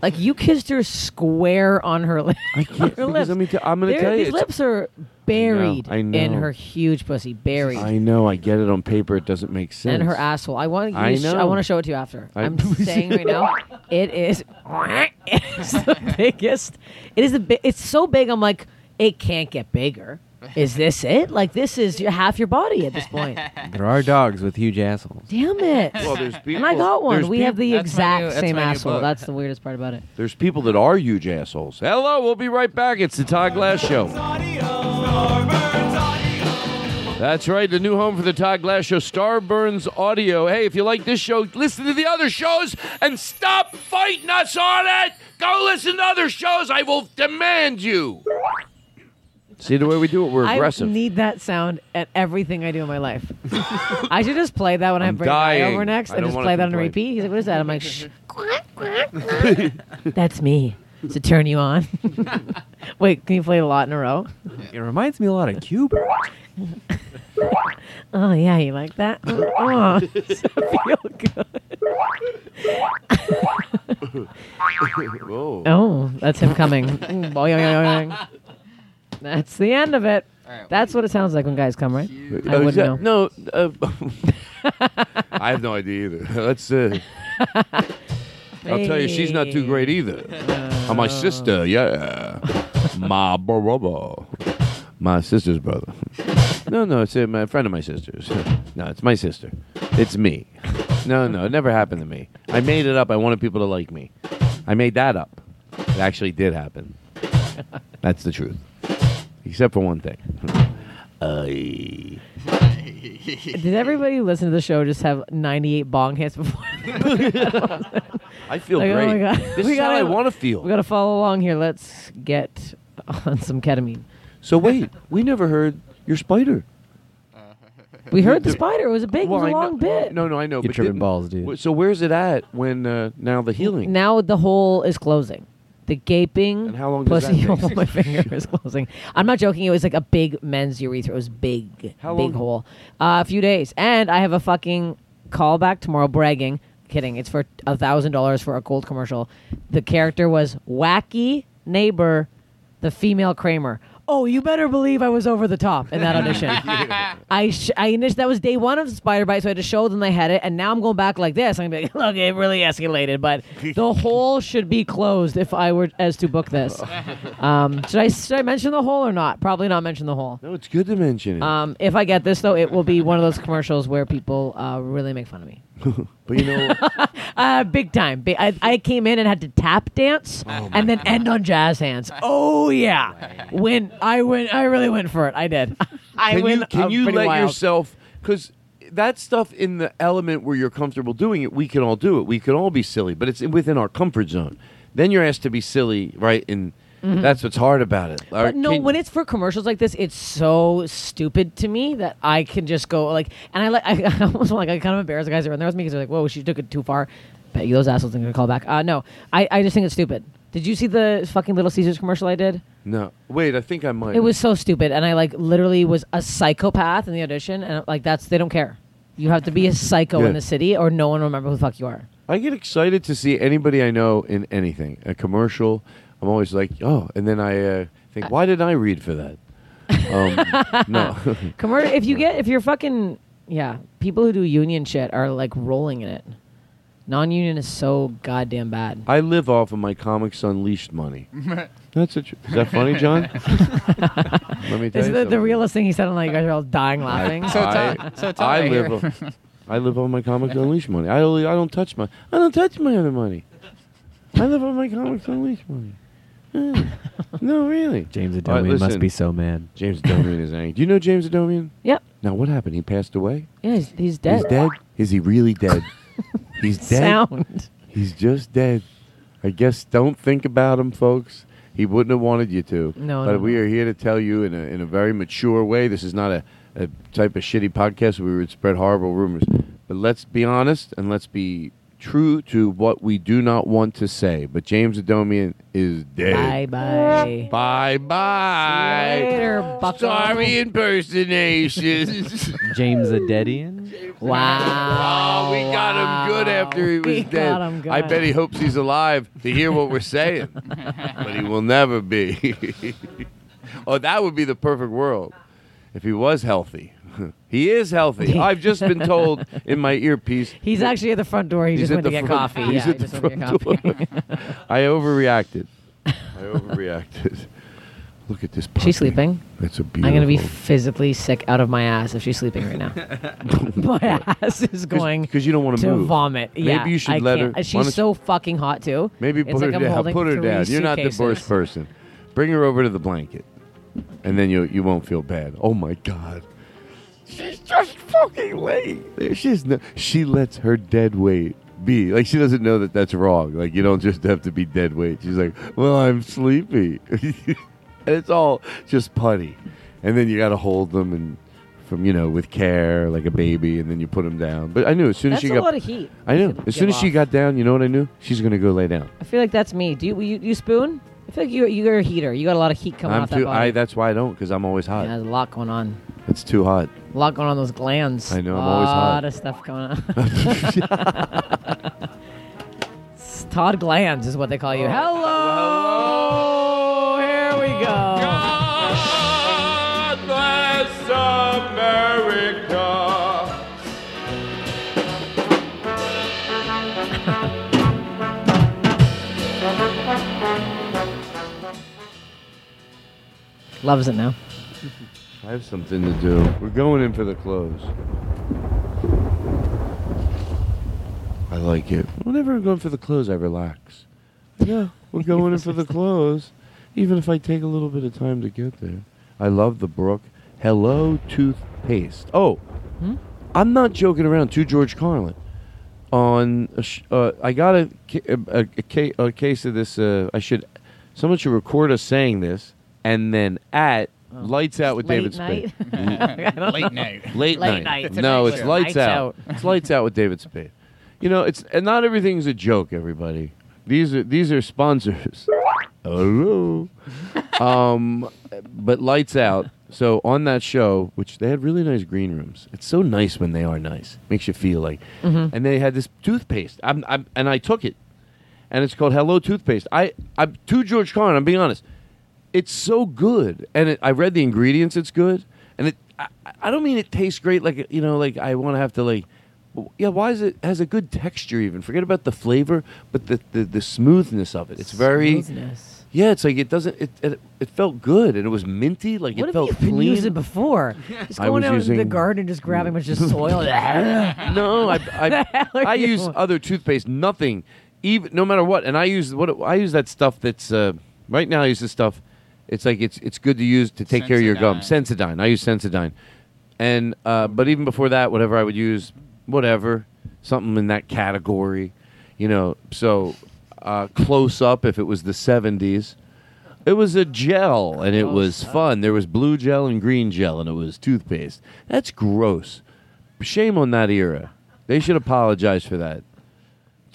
[0.02, 3.30] Like you kissed her square on her, li- I can't, her because lips.
[3.30, 4.90] let me tell- I'm gonna They're- tell you, These lips are
[5.32, 6.18] buried I know.
[6.20, 7.78] in her huge pussy, buried.
[7.80, 9.94] I know, I get it on paper, it doesn't make sense.
[10.00, 10.58] and her asshole.
[10.58, 11.28] I want I to.
[11.30, 11.48] I know.
[11.48, 12.30] want to show it to you after.
[12.36, 13.56] I- I'm saying right now,
[13.90, 14.44] it is.
[15.28, 16.78] It's the biggest.
[17.16, 17.40] It is the.
[17.40, 18.30] Bi- it's so big.
[18.30, 18.68] I'm like,
[18.98, 20.20] it can't get bigger.
[20.56, 21.30] Is this it?
[21.30, 23.38] Like this is your, half your body at this point.
[23.74, 25.22] There are dogs with huge assholes.
[25.30, 25.94] Damn it!
[25.94, 27.18] Well, there's and I got one.
[27.18, 28.94] there's We have the That's my exact new- that's same my new asshole.
[28.94, 29.02] book.
[29.04, 30.02] That's the weirdest part about it.
[30.16, 31.80] There's people that are huge assholes.
[31.80, 33.00] Hello, we'll be right back.
[33.00, 34.08] It's the Todd Glass Show.
[37.22, 40.48] That's right, the new home for the Todd Glass Show, Starburns Audio.
[40.48, 44.58] Hey, if you like this show, listen to the other shows and stop fighting us
[44.58, 45.14] on it.
[45.38, 46.72] Go listen to other shows.
[46.72, 48.24] I will demand you.
[49.60, 50.32] See the way we do it?
[50.32, 50.90] We're aggressive.
[50.90, 53.32] I need that sound at everything I do in my life.
[54.10, 56.36] I should just play that when i I'm bring Guy over next I and just
[56.36, 57.14] play that on repeat.
[57.14, 58.08] He's like, "What is that?" I'm like, "Shh."
[60.06, 60.76] That's me.
[61.10, 61.88] To turn you on.
[63.00, 64.28] Wait, can you play a lot in a row?
[64.72, 65.98] It reminds me a lot of Cuba.
[68.14, 69.20] Oh yeah, you like that?
[69.26, 71.46] Oh, does that feel good.
[75.30, 75.64] Whoa.
[75.66, 76.88] Oh, that's him coming.
[79.22, 80.26] That's the end of it.
[80.70, 82.10] That's what it sounds like when guys come, right?
[82.10, 83.30] I Oh, wouldn't that- know.
[83.30, 83.70] No, uh,
[85.32, 86.42] I have no idea either.
[86.42, 86.70] Let's.
[86.72, 87.00] Uh,
[88.66, 90.24] I'll tell you, she's not too great either.
[90.88, 92.40] Uh, my sister, yeah,
[92.98, 94.26] my brother,
[95.00, 95.92] my sister's brother.
[96.70, 98.30] No, no, it's a my friend of my sister's.
[98.76, 99.52] No, it's my sister.
[99.94, 100.48] It's me.
[101.06, 102.30] No, no, it never happened to me.
[102.50, 103.10] I made it up.
[103.12, 104.12] I wanted people to like me.
[104.68, 105.42] I made that up.
[105.78, 106.96] It actually did happen.
[108.02, 108.58] That's the truth.
[109.44, 110.18] Except for one thing.
[111.22, 112.20] I.
[113.24, 116.64] Did everybody listen to the show just have 98 bong hits before?
[118.52, 119.04] I feel Like, great.
[119.06, 119.38] Oh my God.
[119.56, 120.62] This we is how gotta, I want to feel.
[120.62, 121.56] We got to follow along here.
[121.56, 122.74] Let's get
[123.26, 124.04] on some ketamine.
[124.42, 126.64] So wait, we never heard your spider.
[128.12, 128.88] We heard the spider.
[128.88, 130.14] It was a big, Well, it was I a know- long bit.
[130.14, 130.58] No, no, I know.
[130.62, 131.60] You but tripping balls, dude.
[131.60, 133.92] So where's it at when uh, now the healing?
[133.94, 135.46] Now the hole is closing.
[135.86, 138.88] The gaping And how long does pussy that hole my finger is closing.
[139.16, 139.64] I'm not joking.
[139.66, 141.14] It was like a big men's urethra.
[141.14, 142.34] It was big, How big long?
[142.34, 142.66] hole.
[143.00, 144.98] Uh, a few days, and I have a fucking
[145.30, 146.08] callback tomorrow.
[146.08, 146.60] Bragging,
[146.92, 147.16] kidding.
[147.18, 149.30] It's for a thousand dollars for a gold commercial.
[149.72, 152.30] The character was wacky neighbor,
[152.82, 153.80] the female Kramer.
[154.08, 156.50] Oh, you better believe I was over the top in that audition.
[157.30, 159.64] I sh- I init- that was day one of Spider Bite, so I had to
[159.64, 161.60] show them they had it, and now I'm going back like this.
[161.60, 165.54] I'm gonna be like, look, it really escalated, but the hole should be closed if
[165.54, 166.82] I were as to book this.
[167.40, 169.40] Um, should I should I mention the hole or not?
[169.40, 170.40] Probably not mention the hole.
[170.42, 171.44] No, it's good to mention it.
[171.44, 174.54] Um, if I get this though, it will be one of those commercials where people
[174.58, 175.64] uh, really make fun of me.
[176.28, 176.74] but you know,
[177.38, 178.24] Uh, big time.
[178.28, 182.12] I, I came in and had to tap dance and then end on jazz hands.
[182.22, 183.92] Oh yeah, win.
[184.02, 184.50] I win.
[184.52, 185.36] I really went for it.
[185.36, 185.76] I did.
[186.18, 186.60] I can win.
[186.60, 187.50] you can uh, you let wild.
[187.50, 188.52] yourself because
[188.92, 192.24] that stuff in the element where you're comfortable doing it, we can all do it.
[192.24, 194.60] We can all be silly, but it's within our comfort zone.
[194.94, 196.44] Then you're asked to be silly, right?
[196.50, 197.22] And Mhm.
[197.22, 198.22] that's what's hard about it.
[198.30, 202.44] But no, when it's for commercials like this, it's so stupid to me that I
[202.44, 203.84] can just go like, and I like,
[204.22, 205.84] I, almost like I kind of embarrass the guys that are in there with me
[205.84, 207.08] because they're like, "Whoa, she took it too far."
[207.54, 208.64] Bet you those assholes are gonna call back.
[208.68, 210.24] Uh, no, I, I just think it's stupid.
[210.52, 212.62] Did you see the fucking Little Caesars commercial I did?
[212.86, 214.16] no, wait, I think I might.
[214.16, 217.84] It was so stupid, and I like literally was a psychopath in the audition, and
[217.88, 218.78] like that's they don't care.
[219.18, 220.28] You have to be a psycho Yeah.
[220.28, 222.08] in the city, or no one will remember who the fuck you are.
[222.30, 225.84] I get excited to see anybody I know in anything, a commercial.
[226.22, 229.38] I'm always like, oh, and then I uh, think, why did I read for that?
[229.90, 230.36] Um,
[230.88, 231.14] no,
[231.58, 235.54] Commer- if you get if you're fucking yeah, people who do union shit are like
[235.56, 236.24] rolling in it.
[237.08, 239.02] Non-union is so goddamn bad.
[239.08, 241.28] I live off of my Comics Unleashed money.
[241.94, 243.24] That's a tr- is that funny, John?
[244.70, 245.40] Let me tell This is you the, the something.
[245.42, 247.46] realest thing he said, and like you guys are all dying laughing.
[247.50, 248.92] so I, I live.
[249.04, 249.34] Off,
[249.68, 251.10] I live on my Comics Unleashed money.
[251.10, 252.08] I only, I don't touch my.
[252.32, 253.44] I don't touch my other money.
[254.36, 255.94] I live on my Comics Unleashed money.
[257.40, 258.06] No, really.
[258.12, 259.00] James All right, Adomian must listen.
[259.00, 259.68] be so mad.
[259.74, 260.74] James Adomian is angry.
[260.74, 261.70] Do you know James Adomian?
[261.84, 262.04] Yep.
[262.22, 262.76] Now, what happened?
[262.76, 263.48] He passed away.
[263.64, 264.38] Yeah, he's, he's dead.
[264.42, 264.70] He's dead.
[264.98, 265.82] Is he really dead?
[266.62, 267.00] He's dead.
[267.00, 267.70] Sound.
[267.88, 268.84] He's just dead.
[269.44, 271.48] I guess don't think about him, folks.
[271.74, 272.94] He wouldn't have wanted you to.
[272.96, 275.64] No, but no, we are here to tell you in a in a very mature
[275.64, 275.88] way.
[275.88, 276.44] This is not a,
[276.76, 279.44] a type of shitty podcast where we would spread horrible rumors.
[279.88, 284.08] But let's be honest and let's be true to what we do not want to
[284.08, 284.46] say.
[284.46, 286.70] But James Adomian is dead.
[286.70, 287.48] bye.
[287.50, 289.16] Bye bye.
[289.20, 289.98] See you later, bucko.
[290.00, 292.52] Sorry impersonations.
[292.76, 294.20] James Adomian.
[294.20, 295.48] Wow.
[295.48, 295.96] Oh, we got
[296.28, 297.32] him good after he was We dead.
[297.58, 297.92] got him good.
[297.92, 302.02] I bet he hopes he's alive to hear what we're saying, but he will never
[302.02, 302.56] be.
[303.88, 305.34] oh, that would be the perfect world
[305.94, 306.94] if he was healthy.
[307.48, 308.40] He is healthy.
[308.40, 310.54] I've just been told in my earpiece.
[310.62, 311.68] He's actually at the front door.
[311.68, 312.64] He just went to get front- coffee.
[312.64, 314.54] he's yeah, at the he just went to get front coffee.
[314.70, 315.68] I overreacted.
[316.06, 317.46] I overreacted.
[318.32, 318.66] Look at this.
[318.66, 318.86] Puppy.
[318.86, 319.42] She's sleeping.
[319.60, 320.08] That's a beautiful.
[320.08, 322.94] I'm gonna be physically sick out of my ass if she's sleeping right now.
[323.76, 324.00] my
[324.42, 326.08] ass is going because you don't want to move.
[326.08, 326.50] vomit.
[326.56, 327.58] Maybe yeah, you should I let can't.
[327.58, 329.12] her- She's so fucking hot too.
[329.20, 330.14] Maybe put like her down.
[330.14, 330.66] Put her down.
[330.68, 331.88] You're not the worst person.
[332.34, 333.44] Bring her over to the blanket,
[334.24, 335.58] and then you you won't feel bad.
[335.60, 336.44] Oh my god,
[338.12, 339.16] fucking late.
[339.18, 343.14] There She's no, she lets her dead weight be like she doesn't know that that's
[343.14, 343.54] wrong.
[343.54, 345.20] Like you don't just have to be dead weight.
[345.22, 347.56] She's like, well, I'm sleepy, and
[348.06, 349.58] it's all just putty,
[350.04, 351.38] and then you got to hold them and.
[351.86, 354.72] From you know, with care, like a baby, and then you put them down.
[354.72, 356.10] But I knew as soon as That's she a got, lot of heat.
[356.26, 358.08] I knew As soon give as she got down, you know what I knew?
[358.22, 359.10] She's gonna go lay down.
[359.20, 359.96] I feel like that's me.
[359.96, 361.02] Do you you, you spoon?
[361.28, 362.34] I feel like you're you're a heater.
[362.34, 363.40] You got a lot of heat coming I'm off too.
[363.40, 363.60] that body.
[363.60, 363.72] I.
[363.72, 365.02] That's why I don't, because I'm always hot.
[365.02, 365.98] yeah, there's a lot going on.
[366.28, 366.88] It's too hot.
[367.14, 368.32] A lot going on those glands.
[368.32, 369.04] I know, I'm always hot.
[369.04, 370.04] A lot of stuff going on.
[373.16, 374.86] It's Todd Glands is what they call you.
[374.86, 374.90] Oh.
[377.20, 377.20] Hello.
[377.20, 377.86] Here we go.
[377.86, 378.18] God
[380.26, 382.88] bless America.
[393.84, 394.36] Loves it now.
[395.52, 396.38] I have something to do.
[396.62, 397.82] We're going in for the close.
[401.52, 402.06] I like it.
[402.24, 404.06] Whenever I'm going for the close, I relax.
[404.60, 406.54] Yeah, we're going in for the close,
[406.96, 409.02] even if I take a little bit of time to get there.
[409.42, 410.22] I love the Brook
[410.62, 412.30] Hello Toothpaste.
[412.34, 412.56] Oh,
[413.02, 413.16] Hmm?
[413.54, 414.54] I'm not joking around.
[414.54, 415.36] To George Carlin,
[416.14, 419.74] on a sh- uh, I got a, ca- a, a, a, ca- a case of
[419.74, 420.00] this.
[420.00, 420.64] Uh, I should
[421.14, 425.74] someone should record us saying this, and then at lights out with Late David night?
[425.80, 426.58] Spade.
[426.74, 427.36] Late night.
[427.36, 427.84] Late, Late night.
[427.84, 428.14] night.
[428.14, 428.66] No, it's show.
[428.68, 429.10] lights out.
[429.10, 429.36] out.
[429.48, 430.72] it's lights out with David Spade.
[431.20, 432.92] You know, it's and not everything's a joke.
[432.94, 433.52] Everybody,
[433.86, 435.48] these are these are sponsors.
[436.04, 436.90] Hello.
[437.60, 438.30] um,
[438.74, 439.68] but lights out.
[439.90, 442.68] So on that show, which they had really nice green rooms.
[442.72, 444.18] It's so nice when they are nice.
[444.30, 445.02] Makes you feel like.
[445.22, 445.52] Mhm.
[445.54, 446.80] And they had this toothpaste.
[446.82, 447.96] I'm, I'm and I took it,
[448.72, 449.88] and it's called Hello Toothpaste.
[449.92, 451.36] I I'm to George Carlin.
[451.36, 451.84] I'm being honest.
[452.54, 454.98] It's so good, and it, I read the ingredients.
[454.98, 455.46] It's good,
[455.78, 455.98] and it.
[456.20, 456.28] I,
[456.62, 457.64] I don't mean it tastes great.
[457.64, 459.26] Like you know, like I want to have to like.
[459.98, 461.62] Yeah, why is it has a good texture?
[461.62, 462.84] Even forget about the flavor,
[463.14, 464.80] but the the, the smoothness of it.
[464.80, 465.42] It's very.
[465.42, 465.98] Smoothness.
[466.14, 466.98] Yeah, it's like it doesn't.
[467.00, 469.18] It, it it felt good, and it was minty.
[469.18, 470.10] Like What it have felt you been clean.
[470.10, 470.98] using before?
[471.28, 473.64] Just I going was out into the garden and just grabbing a bunch of soil.
[473.64, 476.36] no, I I, I use doing?
[476.36, 477.08] other toothpaste.
[477.08, 477.64] Nothing,
[478.04, 478.84] even no matter what.
[478.84, 480.92] And I use what I use that stuff that's uh,
[481.30, 481.62] right now.
[481.62, 482.22] I use this stuff.
[482.72, 484.80] It's like it's it's good to use to take care of your gum.
[484.80, 485.42] Sensodyne.
[485.42, 486.14] I use Sensodyne,
[486.80, 489.12] and uh, but even before that, whatever I would use,
[489.46, 490.08] whatever
[490.42, 491.92] something in that category,
[492.38, 492.78] you know.
[492.92, 493.36] So
[493.82, 496.16] uh, close up if it was the seventies.
[496.84, 499.02] It was a gel and it was fun.
[499.02, 501.62] There was blue gel and green gel and it was toothpaste.
[501.88, 502.82] That's gross.
[503.40, 504.52] Shame on that era.
[504.88, 506.24] They should apologize for that.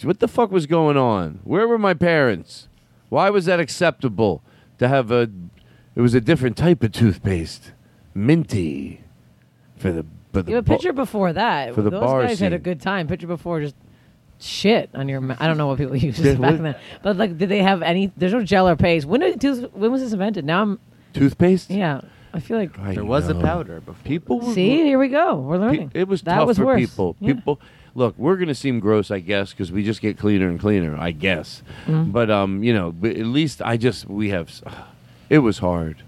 [0.03, 1.40] What the fuck was going on?
[1.42, 2.69] Where were my parents?
[3.09, 4.40] Why was that acceptable
[4.79, 5.31] to have a
[5.96, 7.72] it was a different type of toothpaste.
[8.14, 9.00] Minty
[9.76, 11.74] for the for the You have a bo- picture before that.
[11.74, 12.62] for the Those bar guys had a scene.
[12.62, 13.06] good time.
[13.09, 13.74] Picture before just
[14.38, 15.20] shit on your.
[15.20, 17.62] Ma- I don't know what people use Yeah, back what- then, but like, did they
[17.62, 18.11] have any?
[18.16, 19.06] There's no gel or paste.
[19.06, 20.44] When did tooth, when was this invented?
[20.46, 20.78] Now I'm.
[21.12, 21.70] toothpaste?
[21.70, 22.00] Yeah,
[22.32, 22.78] I feel like.
[22.78, 24.02] I There was a powder before.
[24.04, 25.37] People were See, here we go.
[25.37, 25.90] We're learning.
[25.94, 26.80] It was that tough was for worse.
[26.80, 27.16] people.
[27.20, 27.35] Yeah.
[27.35, 27.61] People,
[27.94, 30.96] look, we're going to seem gross, I guess, because we just get cleaner and cleaner,
[30.96, 31.62] I guess.
[31.87, 32.12] Mhm.
[32.12, 34.48] But um, you know, but at least I just we have.
[34.48, 34.62] s-
[35.28, 36.02] It was hard.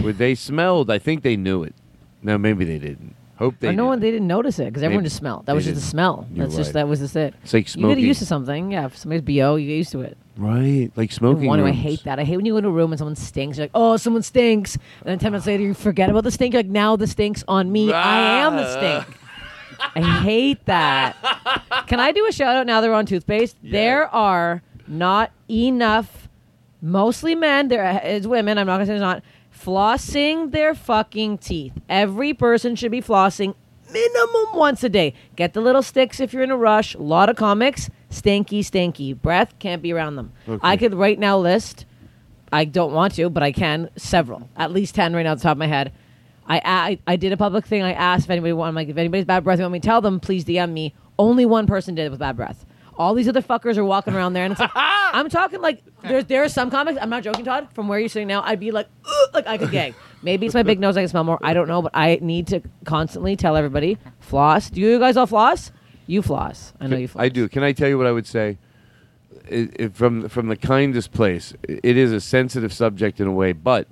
[0.00, 1.74] Where they smelled, I think they knew it.
[2.22, 3.14] No, maybe they didn't.
[3.36, 3.74] Hope they.
[3.74, 5.46] No one, they didn't notice it because everyone Maybe just smelled.
[5.46, 6.28] That they was just the smell.
[6.32, 7.34] You're That's just that was just it.
[7.42, 8.04] It's like You get smoking.
[8.04, 8.70] used to something.
[8.72, 10.16] Yeah, if somebody's bo, you get used to it.
[10.36, 11.46] Right, like smoking.
[11.48, 11.78] One, I rooms.
[11.78, 12.18] hate that.
[12.20, 13.58] I hate when you go into a room and someone stinks.
[13.58, 14.76] You're like, oh, someone stinks.
[14.76, 16.54] And then 10 minutes later, you forget about the stink.
[16.54, 17.92] You're like, now the stink's on me.
[17.92, 18.70] I am the
[19.02, 19.18] stink.
[19.96, 21.16] I hate that.
[21.88, 23.56] Can I do a shout out now they're on toothpaste?
[23.62, 26.21] There are not enough.
[26.82, 27.68] Mostly men.
[27.68, 28.58] There is women.
[28.58, 29.22] I'm not gonna say there's not
[29.56, 31.72] flossing their fucking teeth.
[31.88, 33.54] Every person should be flossing
[33.92, 35.14] minimum once a day.
[35.36, 36.94] Get the little sticks if you're in a rush.
[36.94, 39.12] A lot of comics, stinky, stinky.
[39.12, 40.32] Breath can't be around them.
[40.48, 40.58] Okay.
[40.60, 41.86] I could right now list.
[42.52, 43.88] I don't want to, but I can.
[43.96, 45.92] Several, at least ten right now, at the top of my head.
[46.46, 47.82] I, I I did a public thing.
[47.82, 49.86] I asked if anybody want, I'm like, if anybody's bad breath, you want me to
[49.86, 50.94] tell them, please DM me.
[51.18, 52.66] Only one person did it with bad breath.
[52.96, 56.24] All these other fuckers are walking around there, and it's like, I'm talking like there's
[56.26, 56.98] there are some comics.
[57.00, 57.68] I'm not joking, Todd.
[57.74, 59.94] From where you're sitting now, I'd be like, "Ugh," like I could gag.
[60.22, 60.96] Maybe it's my big nose.
[60.96, 61.38] I can smell more.
[61.42, 64.70] I don't know, but I need to constantly tell everybody floss.
[64.70, 65.72] Do you guys all floss?
[66.06, 66.72] You floss.
[66.80, 67.22] I know you floss.
[67.22, 67.48] I do.
[67.48, 68.58] Can I tell you what I would say?
[69.48, 73.52] It, it, from from the kindest place, it is a sensitive subject in a way,
[73.52, 73.88] but it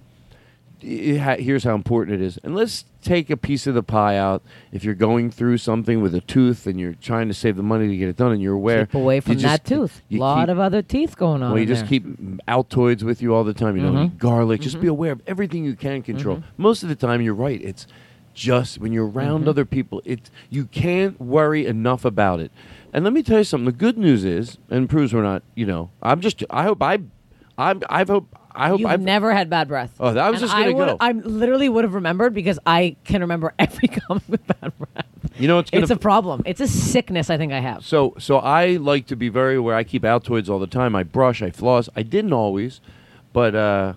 [0.82, 2.38] ha- here's how important it is.
[2.42, 4.42] And let's take a piece of the pie out.
[4.72, 7.88] If you're going through something with a tooth and you're trying to save the money
[7.88, 10.02] to get it done, and you're aware, Keep away from that tooth.
[10.10, 11.52] A lot keep- of other teeth going on.
[11.52, 11.88] well, you just there.
[12.00, 12.06] keep
[12.48, 13.76] Altoids with you all the time.
[13.76, 14.06] You know, Mhm.
[14.06, 14.60] eat garlic.
[14.60, 14.90] Just be Mhm.
[14.90, 16.38] aware of everything you can control.
[16.38, 16.42] Mhm.
[16.58, 17.60] Most of the time, you're right.
[17.62, 17.86] It's
[18.34, 19.48] just when you're around Mhm.
[19.48, 22.50] other people, it you can't worry enough about it.
[22.92, 23.66] And let me tell you something.
[23.66, 25.42] The good news is, and proves we're not.
[25.54, 26.42] You know, I'm just.
[26.50, 26.98] I hope I.
[27.58, 27.82] I'm.
[27.88, 28.34] I hope.
[28.54, 29.94] I hope You've I've never had bad breath.
[30.00, 30.96] Oh, I was And just gonna would- go.
[31.00, 35.06] I literally would have remembered because I can remember every comic with bad breath.
[35.38, 35.82] You know, it's gonna.
[35.82, 36.42] It's a problem.
[36.44, 37.84] It's a sickness I think I have.
[37.84, 39.74] So, so I like to be very aware.
[39.76, 40.94] I keep Altoids all the time.
[40.96, 41.88] I brush, I floss.
[41.96, 42.80] I didn't always,
[43.32, 43.92] but uh,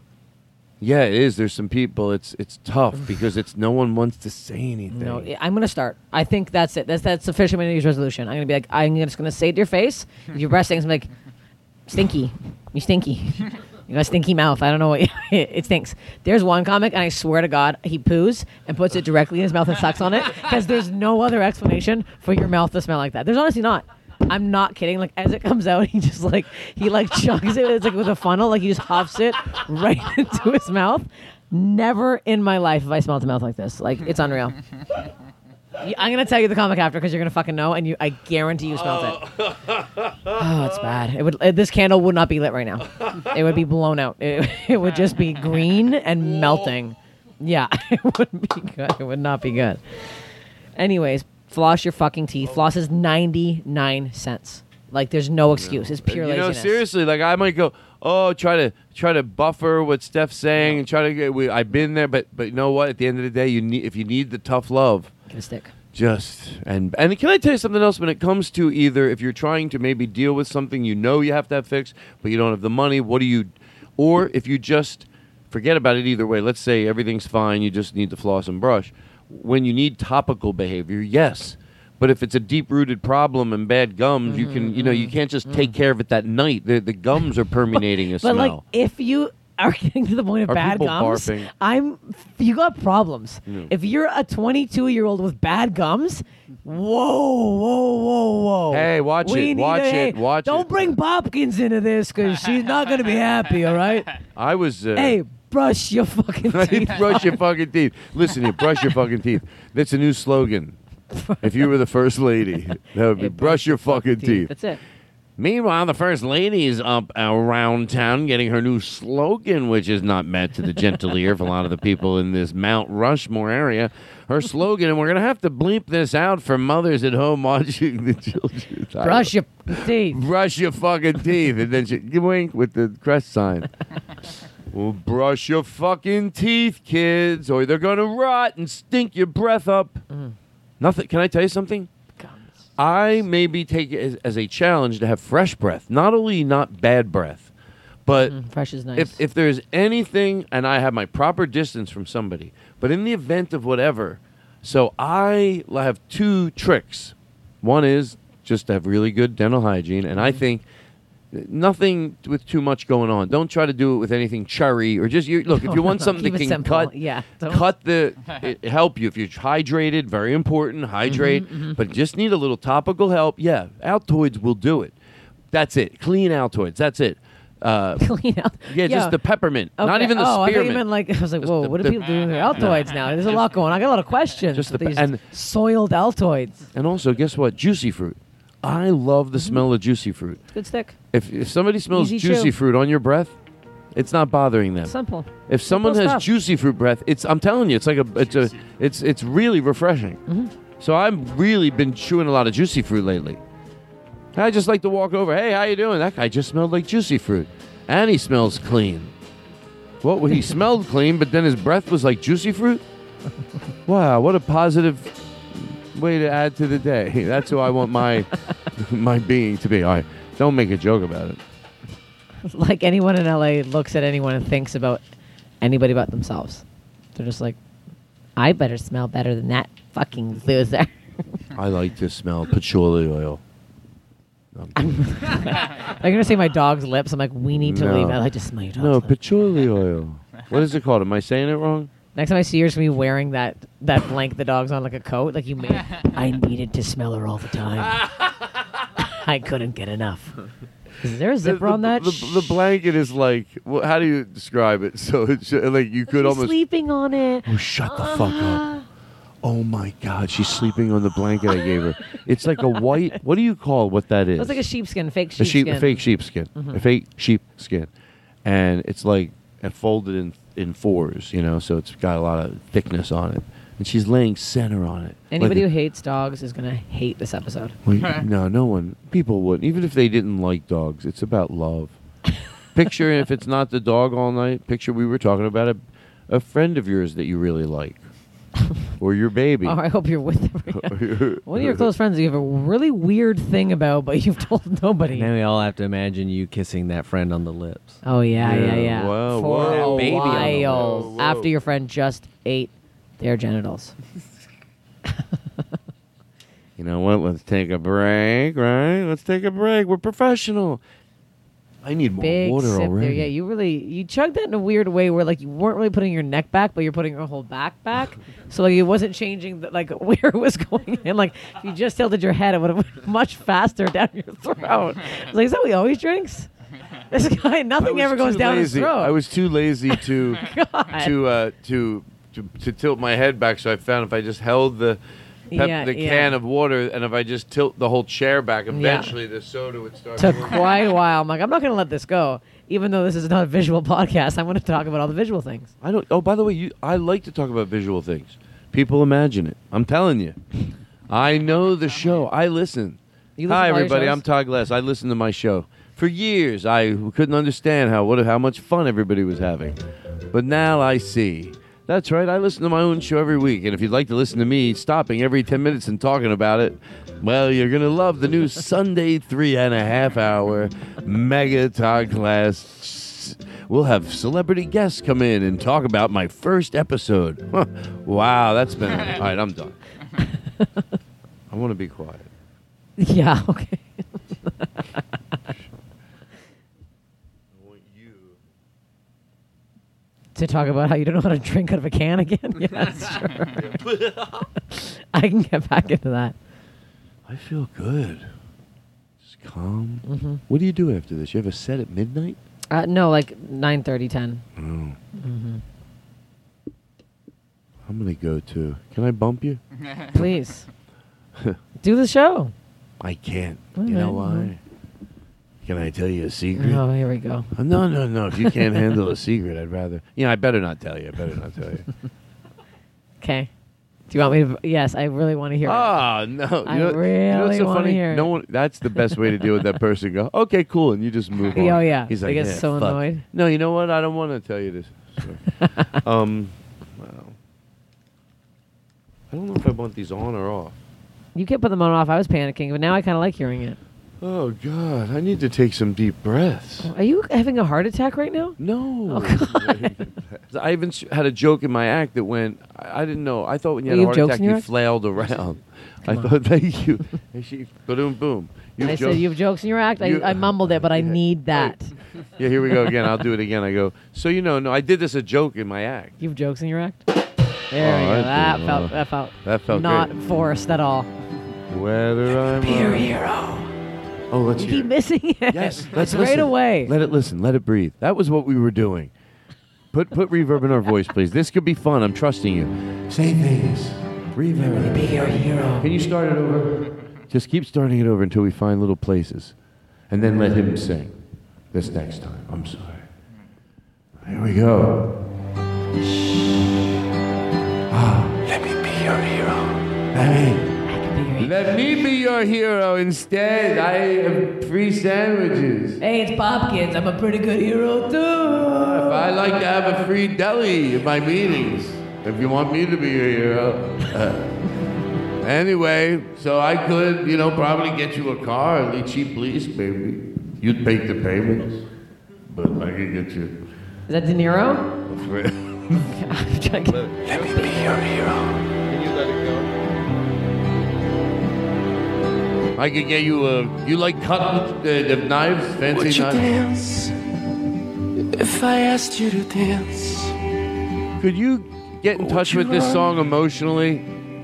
[0.80, 1.36] yeah, it is.
[1.38, 2.12] There's some people.
[2.12, 5.00] It's it's tough because it's no one wants to say anything.
[5.00, 5.98] No, I'm gonna start.
[6.14, 6.88] I think that's it.
[6.88, 8.28] That's that's officially my New Year's resolution.
[8.28, 10.06] I'm gonna be like, I'm just gonna say it to your face.
[10.28, 11.08] If your breath stinks, I'm like,
[11.88, 12.32] stinky.
[12.74, 13.22] You stinky.
[13.94, 14.64] You got a stinky mouth.
[14.64, 15.94] I don't know what it stinks.
[16.24, 19.44] There's one comic, and I swear to God, he poos and puts it directly in
[19.44, 22.82] his mouth and sucks on it because there's no other explanation for your mouth to
[22.82, 23.28] smell like that.
[23.28, 23.86] There's honestly not.
[24.32, 24.98] I'm not kidding.
[24.98, 27.70] Like as it comes out, he just like he like chugs it.
[27.70, 28.50] It's like with a funnel.
[28.50, 29.36] Like he just huffs it
[29.70, 31.06] right into his mouth.
[31.52, 33.80] Never in my life have I smelled a mouth like this.
[33.80, 34.54] Like it's unreal.
[35.76, 38.10] I'm gonna tell you the comic after because you're gonna fucking know, and you, I
[38.10, 39.30] guarantee you smelled it.
[40.26, 41.16] Oh, it's bad.
[41.16, 41.42] It would.
[41.42, 42.88] Uh, this candle would not be lit right now.
[43.36, 44.18] It would be blown out.
[44.20, 46.96] It, it would just be green and melting.
[47.40, 48.92] Yeah, it wouldn't be good.
[49.00, 49.80] It would not be good.
[50.78, 52.54] Anyways, floss your fucking teeth.
[52.54, 54.64] Floss is 99 cents.
[54.92, 55.90] Like, there's no excuse.
[55.90, 56.62] It's pure you know, laziness.
[56.62, 60.88] seriously, like I might go, oh, try to try to buffer what Steph's saying and
[60.88, 61.34] try to get.
[61.34, 62.90] We, I've been there, but but you know what?
[62.90, 65.40] At the end of the day, you need if you need the tough love, Give
[65.40, 65.72] a stick.
[65.92, 68.00] just and and can I tell you something else?
[68.00, 71.22] When it comes to either if you're trying to maybe deal with something you know
[71.22, 73.50] you have to have fixed, but you don't have the money, what do you?
[73.98, 75.08] Or if you just
[75.50, 76.40] forget about it either way.
[76.40, 78.94] Let's say everything's fine, you just need to floss and brush.
[79.28, 81.58] When you need topical behavior, yes.
[81.98, 85.32] But if it's a deep-rooted problem and bad gums, you can, you know, you can't
[85.32, 86.66] just take care of it that night.
[86.66, 88.28] The, the gums are permeating a Mm-hmm.
[88.28, 91.50] But, like, if you are getting to the point of Are bad people gums, barfing?
[91.62, 92.00] I'm.
[92.38, 93.42] You got problems.
[93.70, 96.24] If you're a 22 year old with bad gums,
[96.64, 98.74] whoa, whoa, whoa, whoa.
[98.74, 102.88] Hey, watch it, need watch it, watch Don't bring Popkins into this because she's not
[102.88, 104.08] going to be happy, all right?
[104.38, 104.86] I was.
[104.86, 106.90] Uh, Hey, brush your fucking teeth.
[106.98, 107.94] brush your fucking teeth.
[108.14, 109.44] Listen here, brush your fucking teeth.
[109.74, 110.78] That's a new slogan.
[111.44, 112.62] If you were the first lady,
[112.96, 114.48] that would be brush your fucking teeth.
[114.48, 114.80] That's it.
[115.36, 120.28] Meanwhile, the first lady is up around town getting her new slogan, which is not
[120.28, 123.50] met to the gentle ear of a lot of the people in this Mount Rushmore
[123.50, 123.90] area.
[124.28, 127.42] Her slogan, and we're going to have to bleep this out for mothers at home
[127.42, 128.88] watching the children.
[128.92, 129.46] Brush your
[129.86, 130.18] teeth.
[130.18, 131.58] Brush your fucking teeth.
[131.58, 133.70] And then she you wink with the crest sign.
[134.72, 139.68] well, brush your fucking teeth, kids, or they're going to rot and stink your breath
[139.68, 139.98] up.
[140.10, 140.34] Mm.
[140.80, 141.08] Nothing.
[141.08, 141.88] Can I tell you something?
[142.78, 145.90] I maybe take it as, as a challenge to have fresh breath.
[145.90, 147.52] Not only not bad breath,
[148.06, 148.98] but Mm, fresh is nice.
[149.00, 153.14] if if there's anything, and I have my proper distance from somebody, but in the
[153.14, 154.20] event of whatever,
[154.62, 157.14] so I l- have two tricks.
[157.62, 160.40] One is just to have really good dental hygiene, and I Mm-hmm.
[160.40, 160.62] think
[161.50, 163.28] nothing with too much going on.
[163.30, 165.64] Don't try to do it with anything cherry or just you look.
[165.64, 166.70] If you want something Keep that can simple.
[166.86, 170.06] cut, Yeah, don't- cut the it help you if you're hydrated.
[170.06, 171.50] Very important, hydrate.
[171.52, 171.76] mhm.
[171.76, 173.36] But just need a little topical help.
[173.40, 174.94] Yeah, Altoids will do it.
[175.52, 176.00] That's it.
[176.00, 176.76] Clean Altoids.
[176.78, 177.18] That's it.
[177.62, 178.54] Uh, Clean out.
[178.76, 180.90] yeah, just the peppermint, not even the oh, I thought you spearmint.
[180.90, 182.94] like I was like, Just whoa, the- what are the- people doing with their Altoids
[182.94, 183.08] now?
[183.12, 183.68] There's a lot going.
[183.72, 183.72] on.
[183.72, 184.58] I got a lot of questions.
[184.58, 186.62] Just the- these and- soiled Altoids.
[186.76, 187.56] And also, guess what?
[187.56, 188.18] Juicy fruit.
[188.64, 190.40] I love the smell of juicy fruit.
[190.54, 190.96] Good stick.
[191.12, 192.52] If if somebody smells Easy juicy chew.
[192.54, 193.30] fruit on your breath,
[193.96, 194.86] it's not bothering them.
[194.86, 195.26] Simple.
[195.50, 196.24] If someone Simple has stuff.
[196.24, 198.50] juicy fruit breath, it's I'm telling you, it's like a it's a
[198.80, 200.16] it's it's really refreshing.
[200.28, 200.48] Mm-hmm.
[200.80, 203.38] So I've really been chewing a lot of juicy fruit lately.
[204.36, 205.36] I just like to walk over.
[205.36, 206.00] Hey, how you doing?
[206.00, 207.48] That guy just smelled like juicy fruit,
[207.88, 209.08] and he smells clean.
[210.02, 210.20] What?
[210.22, 212.82] Well, he smelled clean, but then his breath was like juicy fruit.
[213.88, 214.98] Wow, what a positive
[216.00, 217.10] way to add to the day.
[217.26, 218.26] That's who I want my
[218.92, 219.84] my being to be.
[219.84, 220.06] All right,
[220.38, 221.38] don't make a joke about it.
[222.54, 225.02] like anyone in LA looks at anyone and thinks about
[225.62, 226.66] anybody but themselves.
[227.16, 227.56] They're just like,
[228.36, 230.86] I better smell better than that fucking loser.
[231.58, 233.40] I like to smell patchouli oil.
[234.60, 234.70] I'm
[236.02, 237.14] gonna say my dog's lips.
[237.14, 237.96] I'm like, we need to No.
[237.98, 238.10] leave.
[238.10, 239.08] I like to smell your dog's No, lips.
[239.08, 240.16] patchouli oil.
[240.50, 241.02] What is it called?
[241.02, 241.90] Am I saying it wrong?
[242.16, 244.72] Next time I see you, you're just gonna be wearing that that blanket the dog's
[244.72, 245.34] on like a coat.
[245.34, 245.72] Like you made.
[246.16, 247.80] I needed to smell her all the time.
[249.26, 250.34] I couldn't get enough.
[251.02, 252.04] Is there a zipper on that?
[252.04, 253.48] The, the blanket is like.
[253.66, 255.00] Well, how do you describe it?
[255.04, 256.48] So it's uh, like you could She's almost.
[256.48, 257.44] sleeping on it.
[257.48, 258.84] Oh, shut the fuck up.
[259.46, 261.96] Oh my God, she's sleeping on the blanket I gave her.
[262.26, 263.22] It's like a white.
[263.26, 264.40] What do you call what that is?
[264.40, 265.66] It's like a sheepskin, fake a sheepskin.
[265.66, 266.76] sheep, a fake sheepskin, Mhm.
[266.76, 267.88] a fake sheepskin,
[268.46, 272.46] and it's like it folded in in fours, you know, so it's got a lot
[272.46, 273.44] of thickness on it.
[273.80, 275.16] And she's laying center on it.
[275.32, 277.72] Anybody Like who hates dogs is gonna hate this episode.
[277.88, 278.96] a- no, no one.
[279.12, 281.06] People wouldn't, even if they didn't like dogs.
[281.06, 281.90] It's about love.
[282.76, 284.68] picture if it's not the dog all night.
[284.68, 285.78] Picture we were talking about a,
[286.30, 287.96] a friend of yours that you really like,
[289.04, 289.68] or your baby.
[289.68, 291.42] Oh, I hope you're with them.
[291.44, 294.82] One of your close friends you have a really weird thing about, but you've told
[294.82, 295.20] nobody.
[295.20, 298.00] Now we all have to imagine you kissing that friend on the lips.
[298.06, 299.06] Oh yeah, yeah, yeah.
[299.06, 299.96] Whoa, For whoa.
[299.96, 301.22] a Baby on the while lips.
[301.22, 302.70] after your friend just ate
[303.20, 303.94] their genitals.
[306.76, 307.20] You know what?
[307.20, 309.04] Let's take a break, right?
[309.04, 309.86] Let's take a break.
[309.86, 310.82] We're professional.
[311.86, 313.08] I need more Big water sip already.
[313.08, 313.16] there.
[313.16, 315.90] Yeah, you really you chugged that in a weird way where like you weren't really
[315.90, 318.18] putting your neck back, but you're putting your whole back back.
[318.50, 321.18] so like it wasn't changing the, like where it was going in.
[321.18, 324.36] Like if you just tilted your head, it would have went much faster down your
[324.36, 324.64] throat.
[324.64, 324.96] I was
[325.34, 326.50] like, is that what he always drinks?
[327.12, 329.02] This guy, nothing ever goes down his throat.
[329.02, 330.36] I was too lazy to
[331.06, 332.04] to uh, to
[332.34, 333.60] to to tilt my head back.
[333.60, 334.98] So I found if I just held the
[335.58, 336.10] pep, Yeah, the yeah.
[336.10, 339.80] can of water, and if I just tilt the whole chair back, eventually the soda
[339.82, 340.18] would start.
[340.18, 340.50] took moving.
[340.58, 341.22] quite a while.
[341.22, 342.42] I'm like, I'm not going to let this go.
[342.70, 345.14] Even though this is not a visual podcast, I want to talk about all the
[345.14, 345.76] visual things.
[345.82, 346.08] I don't.
[346.10, 348.38] Oh, by the way, you, I like to talk about visual things.
[348.72, 349.58] People imagine it.
[349.72, 350.34] I'm telling you.
[351.10, 352.28] I know the show.
[352.28, 352.98] I listen.
[353.38, 354.10] Listen Hi, to all your everybody.
[354.10, 354.72] I'm Todd Glass.
[354.72, 356.66] I listened to my show for years.
[356.66, 359.78] I couldn't understand how what how much fun everybody was having,
[360.32, 361.52] but now I see.
[361.86, 362.30] That's right.
[362.30, 364.46] I listen to my own show every week, and if you'd like to listen to
[364.46, 366.78] me stopping every ten minutes and talking about it,
[367.22, 370.70] well, you're gonna love the new Sunday three and a half hour
[371.04, 373.36] mega Todd Glass.
[373.68, 377.50] We'll have celebrity guests come in and talk about my first episode.
[377.52, 377.66] Huh.
[378.06, 379.38] Wow, that's been all right.
[379.38, 379.74] I'm done.
[381.52, 382.22] I want to be quiet.
[382.96, 383.80] Yeah, okay.
[390.48, 392.54] To talk about how you don't know how to drink out of a can again?
[392.60, 394.42] yes, sure.
[395.14, 396.36] I can get back into that.
[397.30, 398.26] I feel good.
[399.24, 400.02] Just calm.
[400.08, 400.40] Mhm.
[400.48, 401.34] What do you do after this?
[401.34, 402.38] You have a set at midnight?
[402.72, 404.42] Uh, no, like 9.30, 10.
[404.58, 405.58] Oh, Mm-hmm.
[407.90, 408.76] I'm gonna go to.
[408.94, 409.60] Can I bump you?
[410.14, 410.66] Please.
[411.82, 412.52] Do the show.
[413.02, 413.60] I can't.
[413.78, 414.58] All you know why?
[415.66, 416.74] Can I tell you a secret?
[416.74, 417.46] Oh, here we go.
[417.58, 418.28] Uh, No, no, no.
[418.28, 420.02] If you can't handle a secret, I'd rather.
[420.16, 421.08] You know, I better not tell you.
[421.08, 421.84] I better not tell you.
[423.20, 423.50] Okay.
[424.10, 424.68] Do you want me to?
[424.68, 425.72] Yes, I really want to hear it.
[425.72, 426.44] Oh no!
[426.46, 428.46] You I know, you know really what's so wanna hear no one.
[428.50, 430.12] That's the best way to deal with that person.
[430.14, 431.70] Go, okay, cool, and you just move on.
[431.70, 432.06] Oh, yeah.
[432.08, 433.24] He's like, I get "Yeah, so fuck." annoyed.
[433.32, 433.90] No, you know what?
[433.90, 434.86] I don't want to tell you this.
[435.20, 435.68] So,
[436.06, 436.50] um,
[437.00, 437.26] well,
[439.32, 440.74] I don't know if I want these on or off.
[441.34, 442.10] You kept put them on off.
[442.10, 443.78] I was panicking, but now I kind of like hearing it.
[444.26, 446.82] Oh God, I need to take some deep breaths.
[446.86, 448.56] Oh, are you having a heart attack right now?
[448.58, 449.18] No.
[449.18, 449.20] Oh,
[449.54, 450.08] God.
[450.62, 452.62] I even s- had a joke in my act that went.
[452.74, 453.44] I, I didn't know.
[453.46, 454.58] I thought when you Oh, had you a have heart jokes attack, in your you
[454.60, 454.66] act?
[454.68, 455.62] flailed around.
[456.08, 457.00] I thought, thank you.
[457.34, 458.48] And she, boom, boom.
[458.78, 460.00] You I have said jokes- you have jokes in your act.
[460.02, 461.84] You- I, I mumbled it, but I need that.
[462.38, 463.04] Yeah, here we go again.
[463.04, 463.62] I'll do it again.
[463.64, 463.92] I go.
[464.14, 466.14] So you know, no, I did this a joke in my act.
[466.22, 467.04] You have jokes in your act.
[467.10, 467.14] Oh,
[467.72, 468.24] there Oh, we I go.
[468.24, 470.24] That felt Oh, that felt that felt not great.
[470.30, 471.04] forced at all.
[471.76, 473.70] Whether I'm a- hero.
[474.34, 474.78] Oh, let's You hear.
[474.78, 474.88] keep it.
[474.88, 475.54] missing it.
[475.56, 476.40] Yes, let's right listen.
[476.40, 476.88] away.
[476.88, 477.40] Let it listen.
[477.40, 477.94] Let it breathe.
[478.00, 479.12] That was what we were doing.
[479.92, 481.32] Put put reverb in our voice, please.
[481.32, 482.02] This could be fun.
[482.02, 482.66] I'm trusting you.
[483.12, 483.90] Say things.
[484.36, 484.96] Reverb.
[484.96, 485.80] Be your hero.
[485.82, 486.96] Can you start it over?
[487.30, 489.54] Just keep starting it over until we find little places,
[490.10, 491.12] and then let him sing.
[491.72, 492.46] This next time.
[492.52, 492.84] I'm sorry.
[494.28, 495.20] Here we go.
[497.92, 499.56] Ah, Let me be your hero.
[500.16, 500.73] Let me
[501.42, 503.78] Let me be your hero instead.
[503.78, 506.00] I have free sandwiches.
[506.00, 506.96] Hey, it's Popkins.
[506.96, 508.18] I'm a pretty good hero too.
[508.20, 511.86] I like to have a free deli at my meetings.
[512.26, 513.98] If you want me to be your hero.
[514.14, 519.36] Uh, anyway, so I could, you know, probably get you a car, a little cheap
[519.36, 520.34] lease, maybe.
[520.62, 521.86] You'd make the payments,
[522.56, 523.68] but I could get you
[524.08, 525.12] Is that De Niro?
[525.14, 525.44] a free.
[526.30, 528.63] I'm trying to get- Let me be your hero.
[532.84, 533.56] I could get you a.
[533.88, 534.82] You like cutting uh,
[535.12, 537.08] the knives, fancy Would you knives.
[537.10, 540.02] dance if I asked you to dance?
[541.22, 541.52] Could you
[542.02, 542.94] get in Would touch you with this run?
[542.94, 543.92] song emotionally?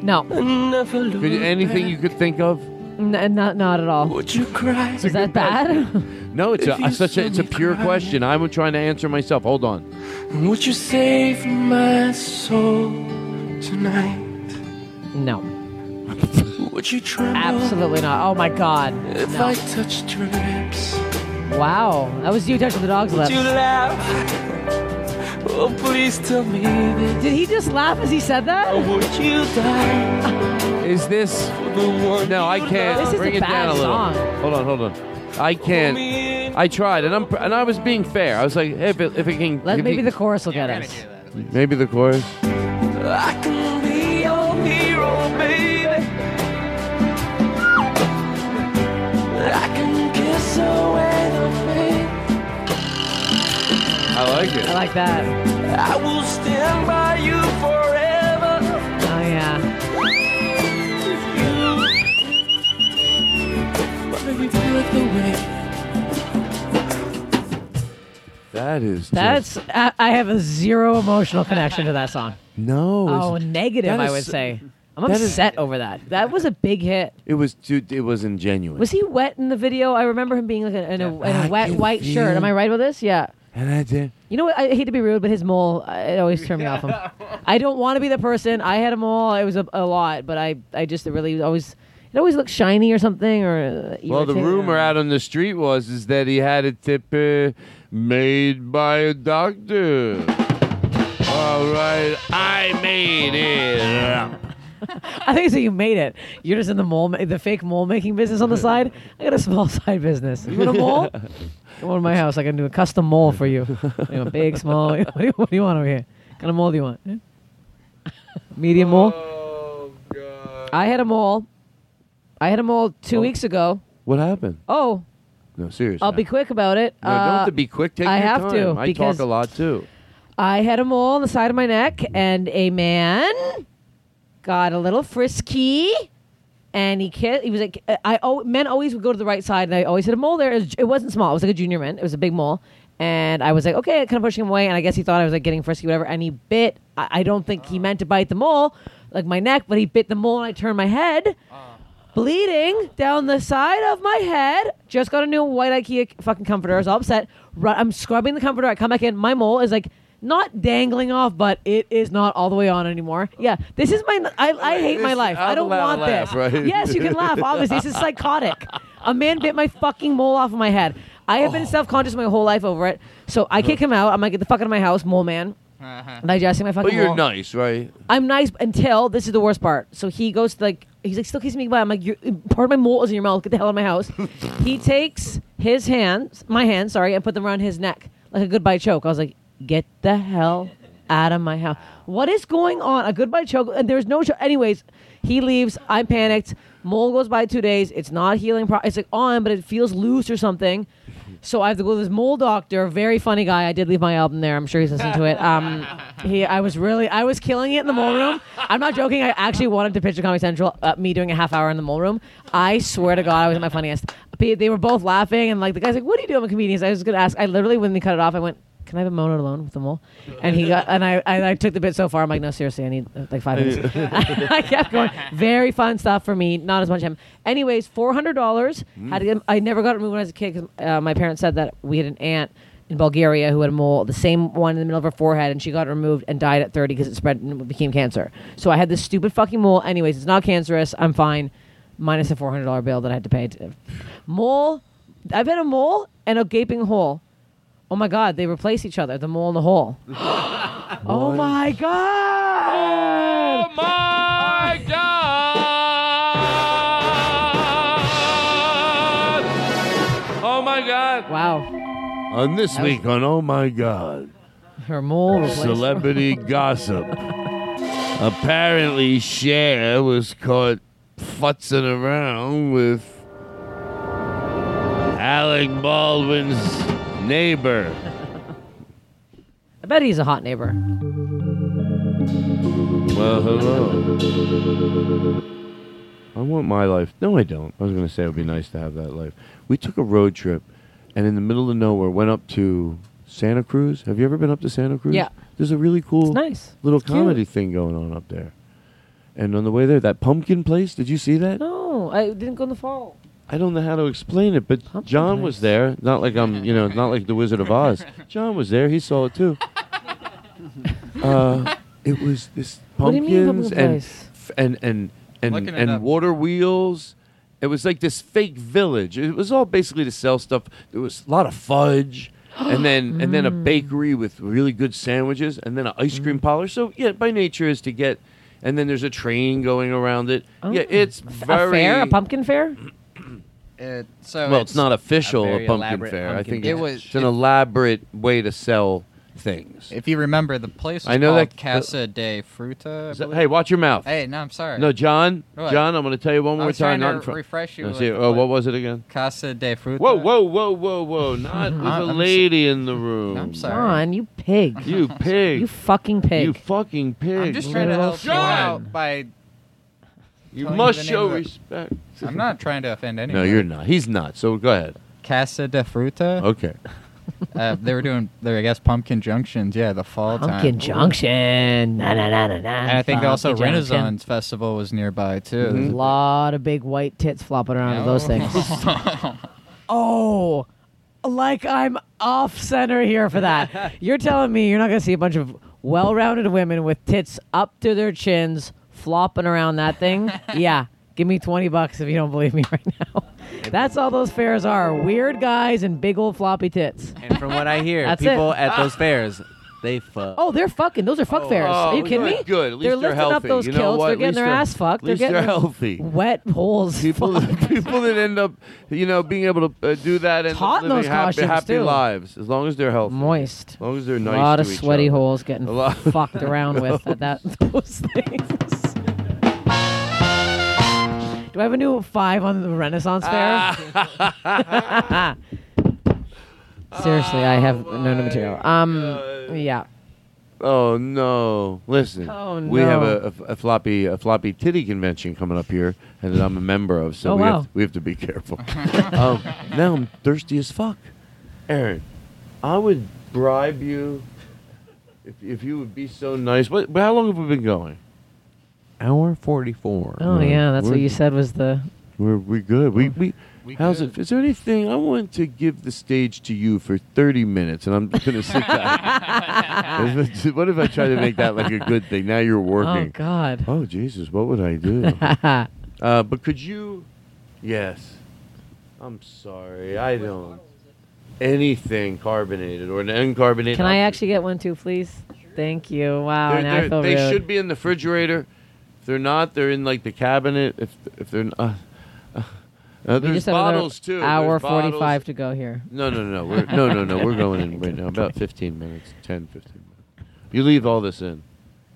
[0.01, 1.91] No, And never look Could anything back?
[1.91, 2.61] you could think of?
[2.99, 4.07] N- not not at all.
[4.07, 4.95] Would you cry?
[4.95, 5.67] Is that bad?
[6.39, 7.83] No, it's If a, you such a, it's a me pure cry.
[7.83, 8.23] question.
[8.23, 9.43] I'm trying to answer myself.
[9.43, 9.83] Hold on.
[10.47, 12.91] Would you save my soul
[13.69, 14.19] tonight?
[15.15, 15.41] no,
[16.79, 18.25] Would you tremble absolutely not.
[18.25, 18.93] Oh my god.
[19.07, 19.47] if No.
[19.47, 20.95] I touched your lips?
[21.57, 23.31] Wow, that was you touching the dog's Would lips.
[23.31, 23.91] you laugh?
[25.49, 27.21] Oh, please tell me this.
[27.21, 28.73] Did he just laugh as he said that?
[28.73, 31.49] Or would you die Is this?
[31.49, 32.97] for the one No, I can't.
[32.97, 33.85] This is Bring a it bad down a little.
[33.95, 34.13] song.
[34.41, 34.93] Hold on, hold on.
[35.37, 35.97] I can't.
[36.57, 38.37] I tried, and I'm and I was being fair.
[38.37, 40.45] I was like, hey, if it, if it can, Let if maybe he- the chorus
[40.45, 40.87] will get we're us.
[40.87, 41.51] gonna do that at least.
[41.53, 42.23] maybe the chorus.
[54.21, 54.67] I like it.
[54.67, 55.23] I like that.
[55.79, 58.59] I will stand by you forever.
[59.07, 59.57] Oh yeah.
[64.25, 65.33] Baby, with the way.
[68.51, 68.99] That is.
[69.09, 72.33] just- That's I, I have a zero emotional connection to that song.
[72.57, 73.07] no.
[73.09, 74.59] Oh, it's- negative, that I is- would say.
[74.97, 76.01] I'm that is- upset over that.
[76.09, 77.13] That was a big hit.
[77.25, 77.81] It was too.
[77.89, 78.77] It was ingenuine.
[78.77, 79.93] Was he wet in the video?
[79.93, 82.35] I remember him being like a, in, a, in I a wet can white shirt.
[82.35, 83.01] Am I right with this?
[83.01, 83.27] Yeah.
[83.55, 84.11] And I did.
[84.29, 84.57] You know what?
[84.57, 86.93] I hate to be rude, but his mole, uh, it always turned me off him.
[87.45, 88.61] I don't want to be the person.
[88.61, 89.33] I had a mole.
[89.33, 91.75] It was a, a lot, but I, I just really always,
[92.13, 93.43] it always looked shiny or something.
[93.43, 93.57] Or
[93.93, 94.43] uh, Well, the irritating.
[94.43, 97.51] rumor out on the street was is that he had a tip uh,
[97.91, 100.23] made by a doctor.
[101.31, 103.81] All right, I made it.
[103.81, 104.39] up.
[105.27, 105.57] I think so.
[105.57, 106.15] You made it.
[106.43, 108.91] You're just in the mole, ma- the fake mole making business on the side.
[109.19, 110.45] I got a small side business.
[110.47, 111.09] You want a mole?
[111.79, 112.37] Come over to my house.
[112.37, 113.65] I can do a custom mole for you.
[114.11, 114.89] you want big, small?
[114.97, 116.05] What do you, what do you want over here?
[116.29, 116.99] What kind of mole do you want?
[117.07, 117.15] Eh?
[118.57, 119.13] Medium mole.
[119.15, 120.69] Oh God!
[120.73, 121.45] I had a mole.
[122.41, 123.21] I had a mole two Oh.
[123.21, 123.81] weeks ago.
[124.05, 124.57] What happened?
[124.67, 125.03] Oh,
[125.57, 126.03] No, seriously.
[126.05, 126.95] I'll be quick about it.
[127.03, 127.95] No, don't Uh, have to be quick.
[127.95, 128.75] Take I your have time.
[128.75, 129.85] to, I talk a lot too.
[130.37, 133.33] I had a mole on the side of my neck, and a man
[134.41, 135.93] got a little frisky,
[136.73, 137.43] and he kissed.
[137.43, 139.83] He was like, I oh, men always would go to the right side, and I
[139.83, 140.53] always had a mole there.
[140.53, 141.97] It, was, it wasn't small; it was like a junior man.
[141.97, 142.61] It was a big mole,
[142.99, 145.21] and I was like, okay, kind of pushing him away, and I guess he thought
[145.21, 146.05] I was like getting frisky, whatever.
[146.05, 146.77] And he bit.
[146.97, 147.81] I, I don't think he oh.
[147.81, 148.75] meant to bite the mole,
[149.11, 151.35] like my neck, but he bit the mole, and I turned my head.
[151.51, 151.65] Oh.
[152.15, 154.71] Bleeding down the side of my head.
[154.87, 156.73] Just got a new white IKEA fucking comforter.
[156.73, 157.27] I was all upset.
[157.63, 158.67] I'm scrubbing the comforter.
[158.67, 159.15] I come back in.
[159.15, 159.89] My mole is like
[160.21, 163.29] not dangling off, but it is not all the way on anymore.
[163.39, 164.31] Yeah, this is my.
[164.37, 165.37] I, I hate my life.
[165.37, 166.35] I don't want laugh, this.
[166.35, 166.65] right?
[166.65, 167.39] Yes, you can laugh.
[167.43, 168.65] Obviously, this is psychotic.
[169.05, 170.95] A man bit my fucking mole off of my head.
[171.27, 172.99] I have been self conscious my whole life over it.
[173.27, 174.11] So I kick him out.
[174.13, 175.55] I'm like, get the fuck out of my house, mole man.
[176.25, 177.15] Digesting my fucking But you're mole.
[177.15, 177.93] nice, right?
[178.09, 179.87] I'm nice until this is the worst part.
[179.95, 181.79] So he goes to like he's like still kissing me goodbye.
[181.81, 182.17] I'm like, you're,
[182.49, 183.43] part of my mole is in your mouth.
[183.43, 184.11] Get the hell out of my house.
[184.63, 188.47] he takes his hands, my hands, sorry, and put them around his neck like a
[188.47, 189.05] goodbye choke.
[189.05, 189.35] I was like,
[189.65, 190.69] get the hell
[191.09, 191.77] out of my house.
[192.05, 193.05] What is going on?
[193.05, 194.21] A goodbye choke, and there's no.
[194.23, 194.83] Cho- Anyways,
[195.23, 195.77] he leaves.
[195.87, 196.53] I'm panicked.
[196.83, 197.91] Mole goes by two days.
[197.91, 198.67] It's not healing.
[198.67, 200.87] Pro- it's like on, but it feels loose or something.
[201.41, 202.87] So I have to go to this mole doctor.
[202.87, 203.65] Very funny guy.
[203.65, 204.57] I did leave my album there.
[204.57, 205.39] I'm sure he's listening to it.
[205.41, 205.85] Um,
[206.23, 208.41] he, I was really, I was killing it in the mole room.
[208.57, 209.23] I'm not joking.
[209.23, 210.77] I actually wanted to pitch to Comedy Central.
[210.81, 212.19] Uh, me doing a half hour in the mole room.
[212.53, 214.05] I swear to God, I was at my funniest.
[214.37, 216.47] They were both laughing, and like the guy's like, "What are you doing, I'm a
[216.49, 217.37] comedian?" I was gonna ask.
[217.37, 218.57] I literally, when they cut it off, I went.
[218.89, 220.01] Can I have a moment alone with the mole?
[220.41, 222.23] And he got, and I, I, I took the bit so far.
[222.23, 223.95] I'm like, no, seriously, I need uh, like five minutes.
[223.95, 225.11] I kept going.
[225.31, 226.57] Very fun stuff for me.
[226.57, 227.15] Not as much him.
[227.45, 228.83] Anyways, four hundred dollars.
[229.09, 230.99] Had to get, I never got it removed when I was a kid because uh,
[231.01, 232.51] my parents said that we had an aunt
[232.89, 235.51] in Bulgaria who had a mole, the same one in the middle of her forehead,
[235.51, 237.91] and she got it removed and died at 30 because it spread and it became
[237.91, 238.31] cancer.
[238.55, 239.83] So I had this stupid fucking mole.
[239.83, 240.95] Anyways, it's not cancerous.
[240.97, 241.51] I'm fine.
[241.99, 243.49] Minus a $400 bill that I had to pay.
[243.49, 243.71] To,
[244.25, 244.81] mole.
[245.31, 247.21] I've had a mole and a gaping hole.
[247.91, 249.17] Oh my God, they replace each other.
[249.17, 249.97] The mole and the hole.
[250.09, 252.69] oh my God!
[252.71, 255.09] Oh my God!
[260.43, 261.31] Oh my God!
[261.31, 261.59] Wow.
[262.33, 264.29] On this was- week on Oh My God,
[264.85, 267.05] Her mole replaced celebrity gossip.
[268.21, 270.77] Apparently, Cher was caught
[271.17, 273.03] futzing around with
[275.19, 276.98] Alec Baldwin's
[277.29, 277.95] neighbor.
[279.83, 280.73] I bet he's a hot neighbor.
[283.15, 285.39] Well, hello.
[286.35, 287.13] I want my life.
[287.21, 287.73] No, I don't.
[287.79, 289.33] I was going to say it would be nice to have that life.
[289.67, 290.63] We took a road trip,
[291.15, 294.01] and in the middle of nowhere, went up to Santa Cruz.
[294.03, 295.13] Have you ever been up to Santa Cruz?
[295.13, 295.29] Yeah.
[295.57, 296.73] There's a really cool nice.
[296.81, 297.15] little cute.
[297.15, 298.53] comedy thing going on up there.
[299.35, 301.59] And on the way there, that pumpkin place, did you see that?
[301.59, 303.18] No, I didn't go in the fall.
[303.51, 305.95] I don't know how to explain it, but John was there.
[306.01, 308.05] Not like I'm, you know, not like the Wizard of Oz.
[308.27, 308.89] John was there.
[308.89, 309.57] He saw it too.
[311.23, 311.75] Uh,
[312.05, 314.29] it was this What do you mean, pumpkins pumpkin and, place?
[314.33, 315.09] f- and and
[315.41, 316.01] and Looking it and up.
[316.01, 317.15] water wheels.
[317.61, 319.17] It was like this fake village.
[319.17, 320.63] It was all basically to sell stuff.
[320.91, 323.63] There was a lot of fudge, and then and then a Mm.
[323.63, 326.67] bakery with really good sandwiches, and then an ice cream parlor.
[326.67, 328.19] So yeah, by nature is to get.
[328.61, 330.43] And then there's a train going around it.
[330.63, 332.75] Yeah, it's A very fair, a pumpkin fair.
[333.79, 336.37] It, so well, it's, not official a a, pumpkin elaborate fair.
[336.37, 339.05] I think It was- it's an elaborate way to sell
[339.37, 339.89] things.
[339.93, 343.15] If you remember, the place was I know called that- uh, Casa de Fruta.
[343.15, 344.03] That- hey, watch your mouth.
[344.03, 344.79] Hey, no, I'm sorry.
[344.79, 345.43] No, John.
[345.55, 345.71] What?
[345.71, 346.87] John, I'm going to tell you one I more was time.
[346.87, 349.05] trying not to in front- refresh you No, see, oh, what was it again?
[349.07, 349.97] Casa de Fruta.
[349.99, 351.35] Whoa, whoa, whoa, whoa, whoa!
[351.37, 353.37] Not there's a I'm- I'm lady in the room.
[353.37, 353.75] I'm sorry.
[353.75, 354.81] John, you pig.
[354.85, 355.61] You pig.
[355.61, 356.43] You fucking pig.
[356.47, 357.37] You fucking pig.
[357.37, 358.59] I'm just trying to Little help you John!
[358.59, 359.27] out by.
[360.51, 361.93] You must show respect.
[362.23, 363.41] I'm not trying to offend anyone.
[363.41, 363.85] No, you're not.
[363.85, 364.37] He's not.
[364.37, 364.95] So go ahead.
[365.23, 366.43] Casa de Fruta.
[366.43, 366.73] Okay.
[367.55, 369.75] Uh, they were doing, their, I guess, pumpkin junctions.
[369.75, 370.79] Yeah, the fall Pumpkin time.
[370.79, 371.97] Junction.
[371.97, 372.69] Na, na, na, na, na.
[372.69, 373.65] And I think also Junction.
[373.65, 375.69] Renaissance Festival was nearby too.
[375.71, 378.51] There's a lot of big white tits flopping around in those things.
[379.89, 380.65] oh,
[381.23, 383.93] like I'm off center here for that.
[384.01, 387.03] You're telling me you're not going to see a bunch of well rounded women with
[387.05, 390.31] tits up to their chins flopping around that thing?
[390.55, 390.85] yeah.
[391.19, 393.23] Give me 20 bucks if you don't believe me right now.
[393.63, 397.13] That's all those fairs are weird guys and big old floppy tits.
[397.21, 398.57] And from what I hear, That's people it.
[398.57, 399.41] at those fairs,
[399.83, 400.35] they fuck.
[400.37, 401.03] Oh, they're fucking.
[401.03, 401.67] Those are fuck fairs.
[401.69, 402.43] Are you Oh, kidding good, me?
[402.45, 402.71] Good.
[402.73, 403.35] At least they're they're, lifting healthy.
[403.35, 403.97] up those you know kilts.
[403.99, 404.05] what?
[404.05, 405.03] They're At getting least their they're- ass fucked.
[405.03, 405.97] At they're they're getting healthy.
[406.01, 407.01] wet holes.
[407.01, 407.67] People, fucked.
[407.69, 408.53] people that end up,
[408.89, 411.47] you know, being able to uh, do that and hot in living those happy, costumes,
[411.49, 411.83] happy too.
[411.83, 413.71] lives, as long as they're healthy, Moist.
[413.75, 414.35] as long as they're nice.
[414.35, 415.17] A lot to of each sweaty other.
[415.17, 418.95] holes getting A lot- fucked around with at that those things.
[421.59, 423.75] Do I have a new five on the Renaissance Fair?
[427.03, 428.65] Seriously, I have no new material.
[428.65, 429.19] Um,
[429.53, 429.83] yeah.
[430.61, 431.81] Oh no!
[431.85, 433.09] Listen, Oh, we have no.
[433.09, 436.61] a, a, a floppy a floppy titty convention coming up here, and that I'm a
[436.61, 437.17] member of.
[437.17, 437.51] So Oh, we wow.
[437.57, 438.57] have to, we have to be careful.
[439.11, 439.43] um,
[439.75, 440.95] now I'm thirsty as fuck,
[441.67, 442.01] Aaron.
[442.63, 444.23] I would bribe you
[445.25, 446.69] if if you would be so nice.
[446.69, 446.89] What?
[446.95, 447.97] How long have we been going?
[449.01, 450.17] Hour 44.
[450.21, 451.81] Oh yeah, that's what we're- you said was the.
[452.17, 452.93] We're we good.
[452.93, 453.33] We we.
[453.63, 454.09] We How's good.
[454.11, 454.17] it?
[454.17, 457.95] Is there anything I want to give the stage to you for 30 minutes, and
[457.95, 460.45] I'm gonna sit back.
[460.55, 462.25] what if I try to make that like a good thing?
[462.25, 463.07] Now you're working.
[463.15, 463.17] Oh.
[463.17, 463.63] God.
[463.67, 465.05] Oh Jesus, what would I do?
[466.01, 467.05] uh, but could you?
[467.61, 468.15] Yes.
[468.99, 470.59] I'm sorry, I don't.
[471.39, 473.77] Anything carbonated or an uncarbonated.
[473.77, 475.13] Can I I'll- actually get one too, please?
[475.55, 476.21] Thank you.
[476.21, 476.51] Wow.
[476.53, 477.31] They're- now they're- feel they rude.
[477.31, 478.45] should be in the refrigerator.
[479.09, 480.75] If they're not, they're in like the cabinet.
[480.77, 481.57] If if they're not.
[481.57, 482.43] Uh,
[483.07, 484.21] uh, there's just have another bottles too.
[484.21, 484.91] Hour There's bottles.
[484.91, 485.81] forty-five to go here.
[485.89, 486.45] No, no, no.
[486.45, 487.25] We're, no, no, no.
[487.25, 488.05] We're going in right now.
[488.09, 489.15] About 15 minutes.
[489.23, 490.31] 10, 15 minutes.
[490.51, 491.41] You leave all this in.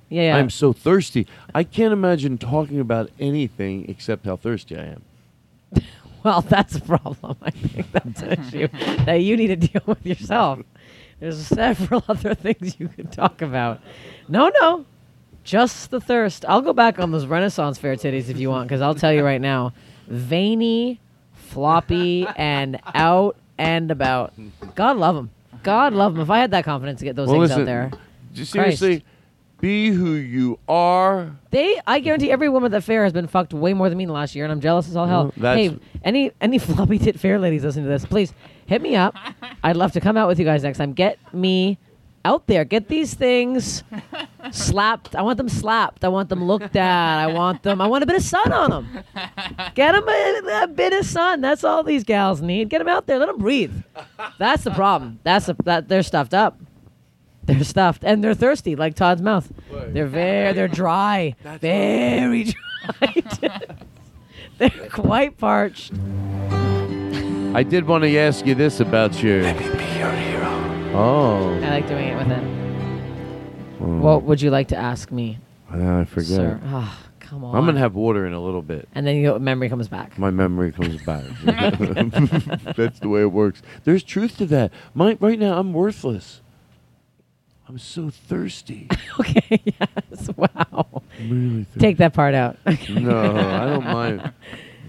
[0.10, 0.24] Yeah.
[0.24, 0.38] yeah.
[0.38, 1.28] I'm so thirsty.
[1.54, 5.04] I can't imagine talking about anything except how thirsty I am.
[6.24, 7.36] Well, that's a problem.
[7.42, 8.68] I think that's an issue
[9.06, 10.62] that you need to deal with yourself.
[11.20, 13.82] There's several other things you could talk about.
[14.30, 14.86] No, no,
[15.44, 16.46] just the thirst.
[16.48, 19.24] I'll go back on those Renaissance fair titties if you want, because I'll tell you
[19.24, 19.74] right now,
[20.08, 21.00] veiny,
[21.34, 24.34] floppy, and out and about.
[24.76, 25.30] God love them.
[25.64, 26.22] God love them.
[26.22, 27.62] If I had that confidence to get those well, things listen.
[27.62, 27.92] out there,
[28.34, 29.04] Just seriously,
[29.62, 31.32] be who you are.
[31.52, 34.04] They, I guarantee every woman at the fair has been fucked way more than me
[34.04, 35.34] in the last year, and I'm jealous as all hell.
[35.38, 38.34] That's- hey, any any floppy tit fair ladies listening to this, please
[38.66, 39.16] hit me up.
[39.64, 40.94] I'd love to come out with you guys next time.
[40.94, 41.78] Get me
[42.26, 42.64] out there.
[42.66, 43.84] Get these things
[44.52, 45.16] slapped.
[45.16, 46.04] I want them slapped.
[46.04, 47.20] I want them looked at.
[47.20, 47.82] I want them.
[47.82, 49.04] I want a bit of sun on them.
[49.76, 51.42] Get them a, a bit of sun.
[51.42, 52.70] That's all these gals need.
[52.70, 53.20] Get them out there.
[53.20, 53.74] Let them breathe.
[54.40, 55.20] That's the problem.
[55.24, 56.60] That's the, that they're stuffed up.
[57.46, 59.52] They're stuffed and they're thirsty, like Todd's mouth.
[59.70, 63.24] They're very, they're dry, very dry.
[64.58, 65.92] they're quite parched.
[67.54, 69.44] I did want to ask you this about your
[70.94, 71.56] Oh.
[71.56, 73.78] I like doing it with him.
[73.82, 73.98] Oh.
[73.98, 75.40] What would you like to ask me?
[75.72, 76.28] Ah, I forget.
[76.28, 76.62] Sir?
[76.66, 77.56] Ah, come on.
[77.56, 78.88] I'm gonna have water in a little bit.
[78.94, 80.20] And then your memory comes back.
[80.20, 81.24] My memory comes back.
[82.76, 83.64] That's the way it works.
[83.86, 84.72] There's truth to that.
[84.94, 86.42] My, right now, I'm worthless.
[87.68, 88.88] I'm so thirsty.
[89.20, 89.62] okay.
[89.66, 90.30] Yes.
[90.36, 91.02] Wow.
[91.20, 91.80] Really thirsty.
[91.80, 92.58] Take that part out.
[92.90, 94.32] No, I don't mind.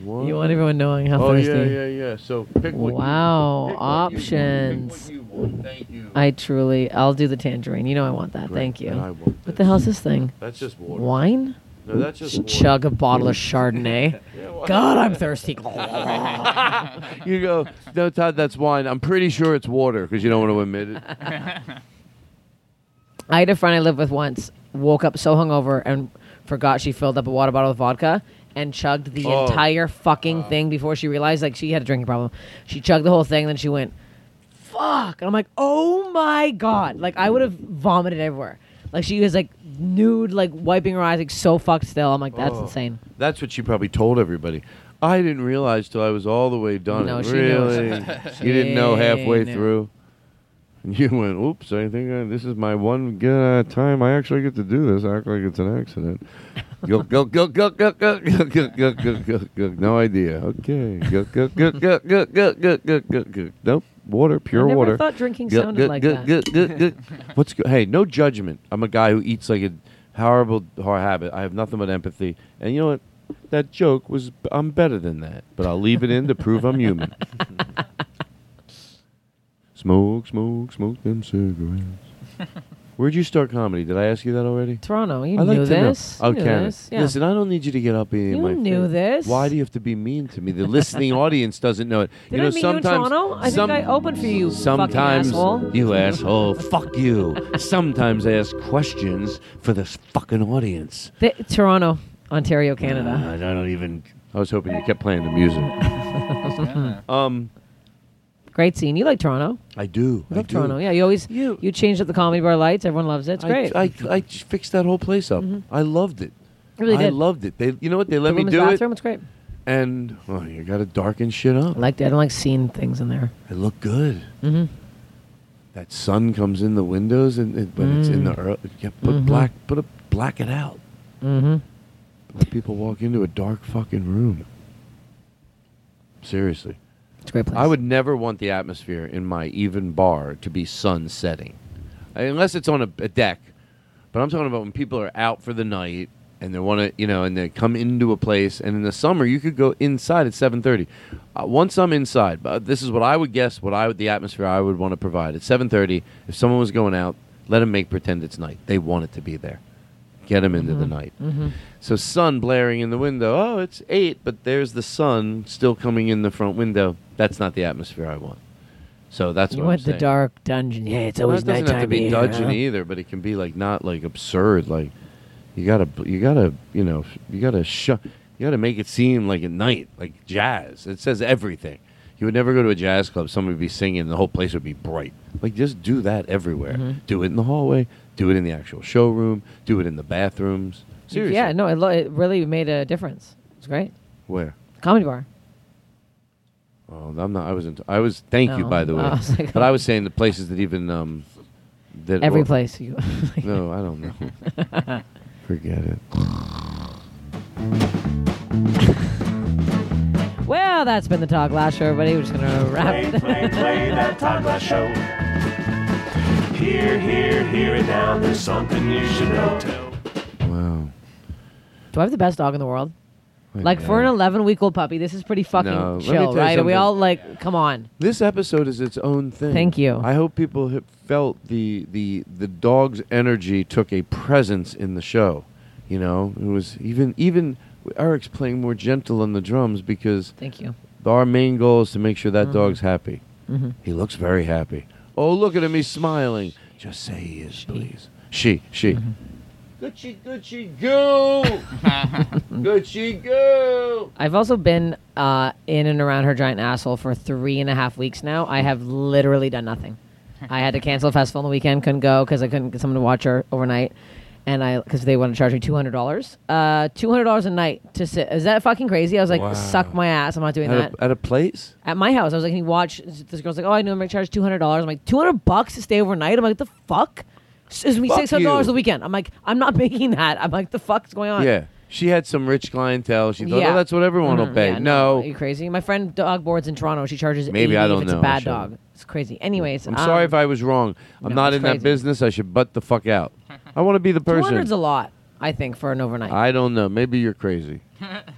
[0.05, 0.27] What?
[0.27, 1.51] You want everyone knowing how oh, thirsty.
[1.51, 2.17] yeah, yeah, yeah.
[2.17, 5.03] So pick what Wow, you pick options.
[5.03, 5.63] what you want.
[5.63, 6.11] Thank you.
[6.15, 7.87] I truly, I'll do the tangerine.
[7.87, 8.49] You know I want that.
[8.49, 8.91] Great, Thank you.
[8.91, 10.33] I want what the hell's this thing?
[10.41, 11.03] That's just water.
[11.03, 11.57] Wine?
[11.87, 12.49] No, that's just water.
[12.49, 14.21] chug a bottle of Chardonnay.
[14.67, 15.53] God, I'm thirsty.
[17.27, 18.87] you go, no, Todd, that's wine.
[18.87, 21.03] I'm pretty sure it's water because you don't want to admit it.
[23.29, 24.51] I had a friend I lived with once.
[24.73, 26.11] Woke up so hungover and
[26.47, 28.23] forgot she filled up a water bottle with vodka
[28.57, 29.47] and chugged the Oh.
[29.47, 32.31] entire fucking thing before she realized like she had a drinking problem.
[32.67, 33.93] She chugged the whole thing, and then she went,
[34.53, 38.59] "Fuck!" And I'm like, "Oh my god!" Like I would have vomited everywhere.
[38.93, 42.13] Like she was like nude, like wiping her eyes, like so fucked still.
[42.13, 42.63] I'm like, "That's Oh.
[42.63, 44.63] insane." That's what she probably told everybody.
[45.03, 47.05] I didn't realize till I was all the way done.
[47.07, 47.39] No, she knew.
[47.39, 47.87] really?
[48.41, 49.53] you didn't know halfway knew.
[49.53, 49.89] through.
[50.85, 51.73] And you went, "Oops!
[51.73, 55.05] I think uh, this is my one uh, time I actually get to do this.
[55.05, 56.27] Act like it's an accident."
[56.87, 59.69] go go go go go go go go go go go go.
[59.79, 60.37] No idea.
[60.45, 60.99] Okay.
[60.99, 63.51] Go go go go go go go go go go.
[63.65, 63.85] Nope.
[64.07, 64.99] Water, pure never water.
[64.99, 66.27] thought drinking Go, sounded go, like go, that.
[66.27, 66.97] go, go, go.
[67.37, 67.87] What's go- hey?
[67.87, 68.61] No judgment.
[68.71, 69.73] I'm a guy who eats like a
[70.15, 71.33] horrible hor- habit.
[71.33, 72.37] I have nothing but empathy.
[72.61, 73.01] And you know what?
[73.49, 74.31] That joke was.
[74.53, 75.45] I'm better than that.
[75.57, 77.15] But I'll leave it in to prove I'm human.
[79.85, 81.85] Smoke, smoke, smoke them cigarettes.
[82.97, 83.85] Where'd you start comedy?
[83.85, 84.77] Did I ask you that already?
[84.77, 85.89] Toronto, you I like knew to know.
[85.89, 86.19] this.
[86.23, 86.89] Oh, You knew this.
[86.93, 87.01] Yeah.
[87.01, 88.93] Listen, I don't need you to get up in You my knew face.
[88.93, 89.27] this.
[89.27, 90.53] Why do you have to be mean to me?
[90.53, 92.11] The listening audience doesn't know it.
[92.31, 93.35] Did you know, I meet you in sometimes, Toronto?
[93.35, 94.37] I some- think I opened for you.
[94.47, 95.77] you Sometimes fucking asshole.
[95.77, 97.37] you asshole, fuck you.
[97.59, 101.11] Sometimes I ask questions for this fucking audience.
[101.19, 101.99] The- Toronto,
[102.31, 103.11] Ontario, Canada.
[103.11, 104.05] Uh, I don't even.
[104.33, 105.63] I was hoping you kept playing the music.
[107.09, 107.51] um,
[108.55, 108.97] Great scene.
[108.97, 109.59] You like Toronto?
[109.77, 110.25] I do.
[110.31, 110.55] I I love do.
[110.57, 110.79] Toronto.
[110.79, 112.85] Yeah, you always you, you changed up the comedy bar lights.
[112.85, 113.35] Everyone loves it.
[113.35, 113.75] It's I- great.
[113.77, 115.43] I, I, fixed that whole place up.
[115.73, 116.33] I loved it.
[116.79, 117.07] Really did.
[117.07, 117.59] I loved it.
[117.59, 118.09] They, you know what?
[118.09, 118.91] They let the me women's do bathroom.
[118.91, 119.21] it, It's great.
[119.67, 121.77] and oh, you got to darken shit up.
[121.77, 122.07] I like that.
[122.07, 123.33] I don't like seeing things in there.
[123.51, 124.23] It looked good.
[124.43, 124.67] Mm-hmm.
[125.75, 128.39] That sun comes in the windows, and it, when it's in the Mm.
[128.39, 129.27] early, yeah, put Mhm.
[129.27, 130.79] black, put a black it out.
[131.23, 131.57] Mm-hmm.
[132.39, 134.47] Let people walk into a dark fucking room.
[136.23, 136.77] Seriously.
[137.25, 137.57] It's a great place.
[137.57, 141.59] I would never want the atmosphere in my even bar to be sun setting,
[142.15, 143.41] unless it's on a, a deck.
[144.13, 146.11] But I'm talking about when people are out for the night
[146.43, 148.61] and they want to, you know, and they come into a place.
[148.61, 150.87] And in the summer, you could go inside at 7:30.
[151.35, 153.63] Uh, once I'm inside, but this is what I would guess.
[153.63, 156.03] What I would the atmosphere I would want to provide at 7:30.
[156.29, 157.17] If someone was going out,
[157.49, 158.59] let them make pretend it's night.
[158.67, 159.61] They want it to be there.
[160.27, 161.15] Get them into the night.
[161.21, 161.49] Mm-hmm.
[161.81, 163.37] So sun blaring in the window.
[163.37, 166.97] Oh, it's eight, but there's the sun still coming in the front window.
[167.17, 168.39] That's not the atmosphere I want.
[169.11, 170.01] So that's You what want I'm the saying.
[170.01, 170.87] dark dungeon.
[170.87, 172.51] Yeah, it's Well, always it doesn't nighttime have to be here, dungeon huh?
[172.51, 174.67] either, but it can be like not like absurd.
[174.69, 174.91] Like
[175.55, 179.45] you gotta, you gotta, you know, you gotta sh- you gotta make it seem like
[179.45, 180.87] at night, like jazz.
[180.89, 181.79] It says everything.
[182.19, 183.29] You would never go to a jazz club.
[183.31, 185.13] Somebody would be singing, and the whole place would be bright.
[185.41, 186.75] Like just do that everywhere.
[186.75, 186.97] Mhm.
[187.07, 187.87] Do it in the hallway.
[188.17, 189.43] Do it in the actual showroom.
[189.65, 190.85] Do it in the bathrooms.
[191.07, 191.35] Seriously.
[191.37, 193.37] Yeah, no, it, lo- it really made a difference.
[193.59, 193.93] It's great.
[194.27, 194.55] Where?
[194.81, 195.27] Comedy bar.
[196.91, 197.47] Oh, I'm not.
[197.47, 197.81] I wasn't.
[197.89, 198.21] I was.
[198.31, 199.03] Thank you, Oh, by the way.
[199.03, 201.25] I was like, but I was saying the places that even um,
[202.07, 202.97] that Every well, place you.
[203.45, 205.03] no, I don't know.
[205.47, 205.99] Forget it.
[210.47, 212.15] Well, that's been the talk last show, everybody.
[212.15, 213.11] We're just gonna wrap.
[213.11, 214.87] Play, play, play that Todd Glass show.
[216.55, 218.19] Here, here, hear it now.
[218.19, 219.59] There's something you should know.
[220.43, 220.89] Wow.
[221.93, 222.93] Do I have the best dog in the world?
[223.55, 226.33] Like for an 11 week old puppy, this is pretty fucking No, let me chill,
[226.33, 226.59] you right?
[226.59, 226.77] Are we something.
[226.77, 227.89] all like, come on?
[228.01, 229.53] This episode is its own thing.
[229.53, 230.01] Thank you.
[230.03, 235.03] I hope people have felt the the the dog's energy took a presence in the
[235.03, 235.45] show.
[235.89, 237.57] You know, it was even even
[237.97, 240.75] Eric's playing more gentle on the drums because Thank you.
[241.07, 242.53] our main goal is to make sure that Mhm.
[242.55, 243.21] dog's happy.
[243.49, 243.75] Mhm.
[243.83, 244.87] He looks very happy.
[245.17, 246.53] Oh, look at him, he's smiling.
[246.79, 248.09] Just say he is, please.
[248.31, 248.99] She, she.
[249.85, 251.43] Gucci, Gucci, go!
[252.53, 254.11] Gucci, go!
[254.17, 257.99] I've also been uh, in and around her giant asshole for three and a half
[257.99, 258.47] weeks now.
[258.47, 259.99] I have literally done nothing.
[260.49, 262.81] I had to cancel a festival on the weekend, couldn't go because I couldn't get
[262.81, 263.93] someone to watch her overnight.
[264.47, 267.45] and I because they want to charge me two hundred dollars, uh, two hundred dollars
[267.45, 268.33] a night to sit.
[268.33, 269.19] Is that fucking crazy?
[269.19, 269.53] I was like, Wow.
[269.53, 270.37] suck my ass.
[270.37, 271.01] I'm not doing At that.
[271.01, 271.75] a, at a place?
[271.85, 273.93] At my house, I was like, "Can you watch?" This girl's like, "Oh, I know
[273.93, 276.45] I'm gonna charge two hundred dollars." I'm like, two hundred bucks to stay overnight." I'm
[276.45, 277.25] like, "The fuck?"
[277.83, 279.03] It's me six hundred dollars a weekend.
[279.03, 280.41] I'm like, I'm not making that.
[280.43, 281.43] I'm like, the fuck's going on?
[281.45, 281.65] Yeah.
[281.89, 283.33] She had some rich clientele.
[283.33, 283.71] She thought, Yeah.
[283.73, 284.73] oh, that's what everyone will Mhm, pay.
[284.73, 285.19] yeah, no.
[285.21, 285.69] Are you crazy?
[285.69, 287.07] My friend dog boards in Toronto.
[287.07, 288.19] She charges Maybe 80 I don't if it's know.
[288.19, 288.71] a bad shouldn't.
[288.73, 288.79] dog.
[288.95, 289.41] It's crazy.
[289.41, 290.97] Anyways, I'm sorry um, if I was wrong.
[291.23, 291.79] I'm no, not it's in crazy.
[291.79, 292.23] that business.
[292.23, 293.33] I should butt the fuck out.
[293.77, 294.55] I want to be the person.
[294.55, 296.33] 200's a lot, I think, for an overnight.
[296.33, 296.89] I don't know.
[296.89, 297.81] Maybe you're crazy.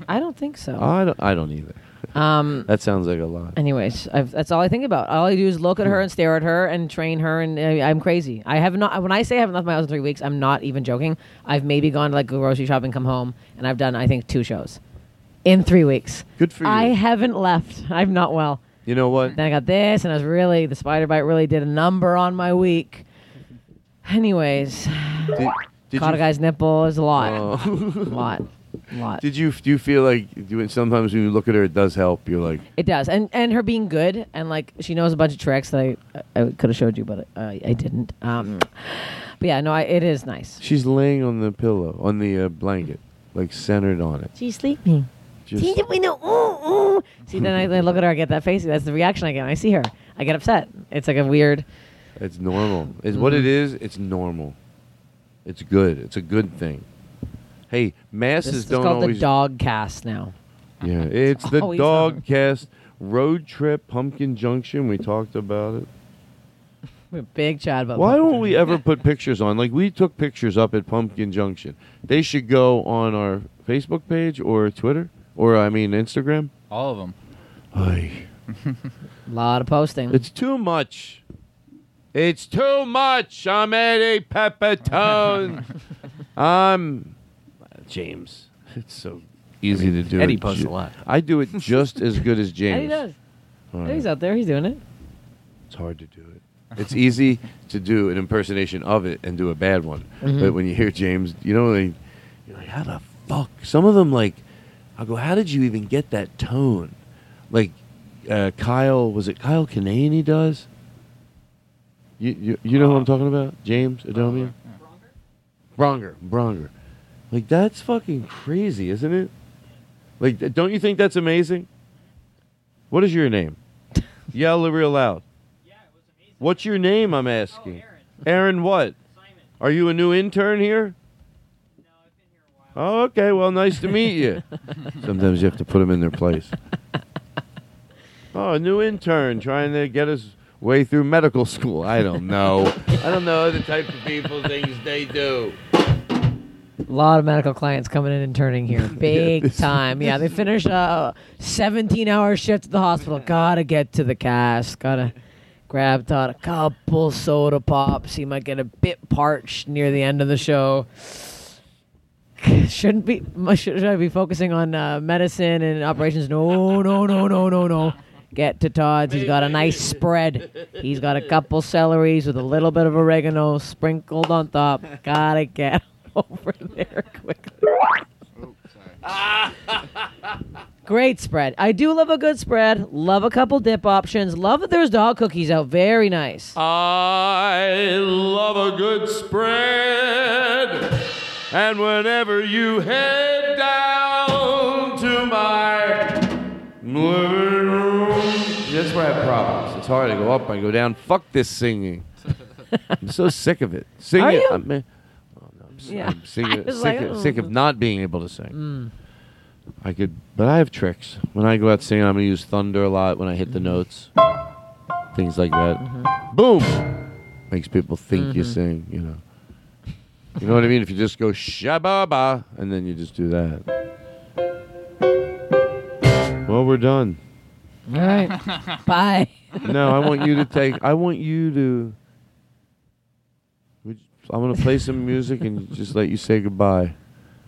[0.08, 0.78] I don't think so.
[0.80, 1.22] I don't.
[1.22, 1.74] I don't either.
[2.14, 2.64] Um.
[2.66, 3.54] That sounds like a lot.
[3.58, 5.08] Anyways, I've, that's all I think about.
[5.08, 7.58] All I do is look at her and stare at her and train her, and
[7.58, 8.42] uh, I'm crazy.
[8.46, 9.02] I have not.
[9.02, 11.16] When I say I haven't left my house in three weeks, I'm not even joking.
[11.44, 14.42] I've maybe gone to like grocery shopping, come home, and I've done I think two
[14.42, 14.80] shows
[15.44, 16.24] in three weeks.
[16.38, 16.70] Good for you.
[16.70, 17.90] I haven't left.
[17.90, 18.60] I'm not well.
[18.84, 19.34] You know what?
[19.36, 22.16] Then I got this, and I was really the spider bite really did a number
[22.16, 23.04] on my week.
[24.08, 24.84] Anyways,
[25.26, 25.48] Did,
[25.90, 27.92] did caught you, a guy's nipple is a lot, Oh.
[27.96, 28.42] a lot,
[28.92, 29.20] a lot.
[29.20, 31.94] Did you do you feel like doing sometimes when you look at her, it does
[31.94, 32.28] help?
[32.28, 35.32] You're like, It does, and and her being good, and like she knows a bunch
[35.32, 35.96] of tricks that I
[36.34, 38.12] I could have showed you, but I, I didn't.
[38.22, 38.58] Um,
[39.38, 40.58] but yeah, no, I, it is nice.
[40.60, 43.00] she's laying on the pillow, on the uh, blanket,
[43.34, 44.30] like centered on it.
[44.34, 45.08] She's sleeping.
[45.44, 46.16] Just See, we know.
[46.24, 46.68] Ooh,
[46.98, 47.04] ooh.
[47.26, 48.64] See, then I, I look at her, I get that face.
[48.64, 49.42] That's the reaction I get.
[49.42, 49.82] when I see her.
[50.18, 50.68] I get upset.
[50.90, 51.64] It's like a weird.
[52.20, 52.88] it's normal.
[53.04, 53.46] It's what it Mm-hmm.
[53.46, 53.74] is.
[53.74, 54.54] It's normal.
[55.44, 55.98] It's good.
[55.98, 56.82] It's a good thing.
[57.70, 59.16] Hey, masses This is don't called always.
[59.16, 60.32] the dog cast now.
[60.82, 62.20] Yeah, it's the always dog on.
[62.22, 62.68] cast
[63.00, 64.88] road trip Pumpkin Junction.
[64.88, 65.88] We talked about it.
[67.10, 67.98] We're big chat about.
[67.98, 68.30] Why pumpkin.
[68.32, 69.56] don't we ever put pictures on?
[69.56, 71.76] Like we took pictures up at Pumpkin Junction.
[72.04, 76.50] They should go on our Facebook page or Twitter or I mean Instagram.
[76.70, 77.14] All of them.
[77.74, 78.26] Ay,
[78.64, 78.74] A
[79.30, 80.14] lot of posting.
[80.14, 81.22] it's too much.
[82.14, 83.46] It's too much.
[83.46, 85.64] I'm Eddie Pepitone.
[86.36, 87.15] I'm
[87.88, 88.46] James.
[88.74, 89.22] It's so
[89.62, 90.20] easy to do.
[90.20, 90.40] Eddie it.
[90.40, 90.92] posts a lot.
[91.06, 92.74] I do it just as good as James.
[92.74, 93.12] And he does.
[93.74, 93.94] All right.
[93.94, 94.34] He's out there.
[94.36, 94.78] He's doing it.
[95.66, 96.42] It's hard to do it.
[96.78, 100.04] It's easy to do an impersonation of it and do a bad one.
[100.20, 100.40] Mhm.
[100.40, 101.94] But when you hear James, you know, like,
[102.46, 103.50] you're like, how the fuck?
[103.62, 104.34] Some of them, like,
[104.98, 106.94] I go, how did you even get that tone?
[107.50, 107.70] Like,
[108.28, 110.66] uh, Kyle, was it Kyle Kinane he does?
[112.18, 113.54] You, you, you know who I'm talking about?
[113.62, 114.52] James Adomian?
[115.78, 116.14] Bronger.
[116.14, 116.14] Bronger.
[116.28, 116.68] Bronger.
[117.30, 119.30] Like, that's fucking crazy, isn't it?
[120.20, 121.68] Like, don't you think that's amazing?
[122.88, 123.56] What is your name?
[124.32, 125.22] Yell it real loud.
[126.38, 127.14] What's your name?
[127.14, 127.82] I'm oh, asking.
[127.82, 128.62] Aaron, Aaron.
[128.62, 128.94] what?
[129.14, 129.30] Simon.
[129.60, 130.94] Are you a new intern here?
[131.78, 132.42] No, I've been here
[132.74, 132.94] a while.
[132.94, 133.32] Oh, okay.
[133.32, 134.42] Well, nice to meet you.
[135.04, 136.50] Sometimes you have to put them in their place.
[138.38, 141.84] Oh, a new intern trying to get his way through medical school.
[141.84, 142.70] I don't know.
[142.86, 145.54] I don't know the type of people things they do.
[146.88, 150.00] A lot of medical clients coming in and turning here, big this- time.
[150.00, 153.18] Yeah, they finish a 17-hour shift at the hospital.
[153.18, 154.78] Gotta get to the cast.
[154.78, 155.12] Gotta
[155.68, 158.14] grab Todd a couple soda pops.
[158.14, 160.86] He might get a bit parched near the end of the show.
[162.68, 163.22] Shouldn't be.
[163.56, 166.28] Should, should I be focusing on uh, medicine and operations?
[166.28, 167.94] No, no, no, no, no, no.
[168.34, 169.14] Get to Todd's.
[169.14, 170.68] He's got a nice spread.
[170.82, 174.84] He's got a couple celeries with a little bit of oregano sprinkled on top.
[175.02, 175.82] Gotta get
[176.16, 177.68] over there quickly.
[180.84, 181.54] Great spread.
[181.58, 182.92] I do love a good spread.
[182.92, 184.36] Love a couple dip options.
[184.36, 185.66] Love that there's dog cookies out.
[185.66, 186.56] Very nice.
[186.56, 191.02] I love a good spread.
[191.52, 196.14] And whenever you head down to my
[196.82, 198.08] living room.
[198.70, 199.78] That's where I have problems.
[199.78, 200.94] It's hard to go up and go down.
[200.94, 202.04] Fuck this singing.
[202.90, 203.86] I'm so sick of it.
[203.98, 204.42] Sing Are it.
[204.42, 204.48] you?
[204.50, 204.82] I'm, eh,
[205.90, 206.06] no, I'm, s- Yeah.
[206.08, 207.50] I'm singing, I was sick, like, of, sick of mm.
[207.50, 208.90] not being able to sing.
[209.84, 211.18] I could, but I have tricks.
[211.32, 213.60] When I go out singing, I'm gonna use thunder a lot when I hit the
[213.60, 214.10] notes,
[215.16, 216.30] things like that.
[216.34, 216.62] Boom,
[217.50, 218.54] makes people think you Mhm.
[218.54, 218.86] sing.
[218.90, 219.16] You know,
[220.40, 220.82] you know what I mean.
[220.82, 223.62] If you just go shababa and then you just do that.
[226.48, 227.18] Well, we're done.
[227.92, 228.28] All right.
[228.86, 229.28] Bye.
[229.68, 230.82] No, I want you to take.
[230.84, 231.94] I want you to.
[234.30, 236.94] I'm gonna play some music and just let you say goodbye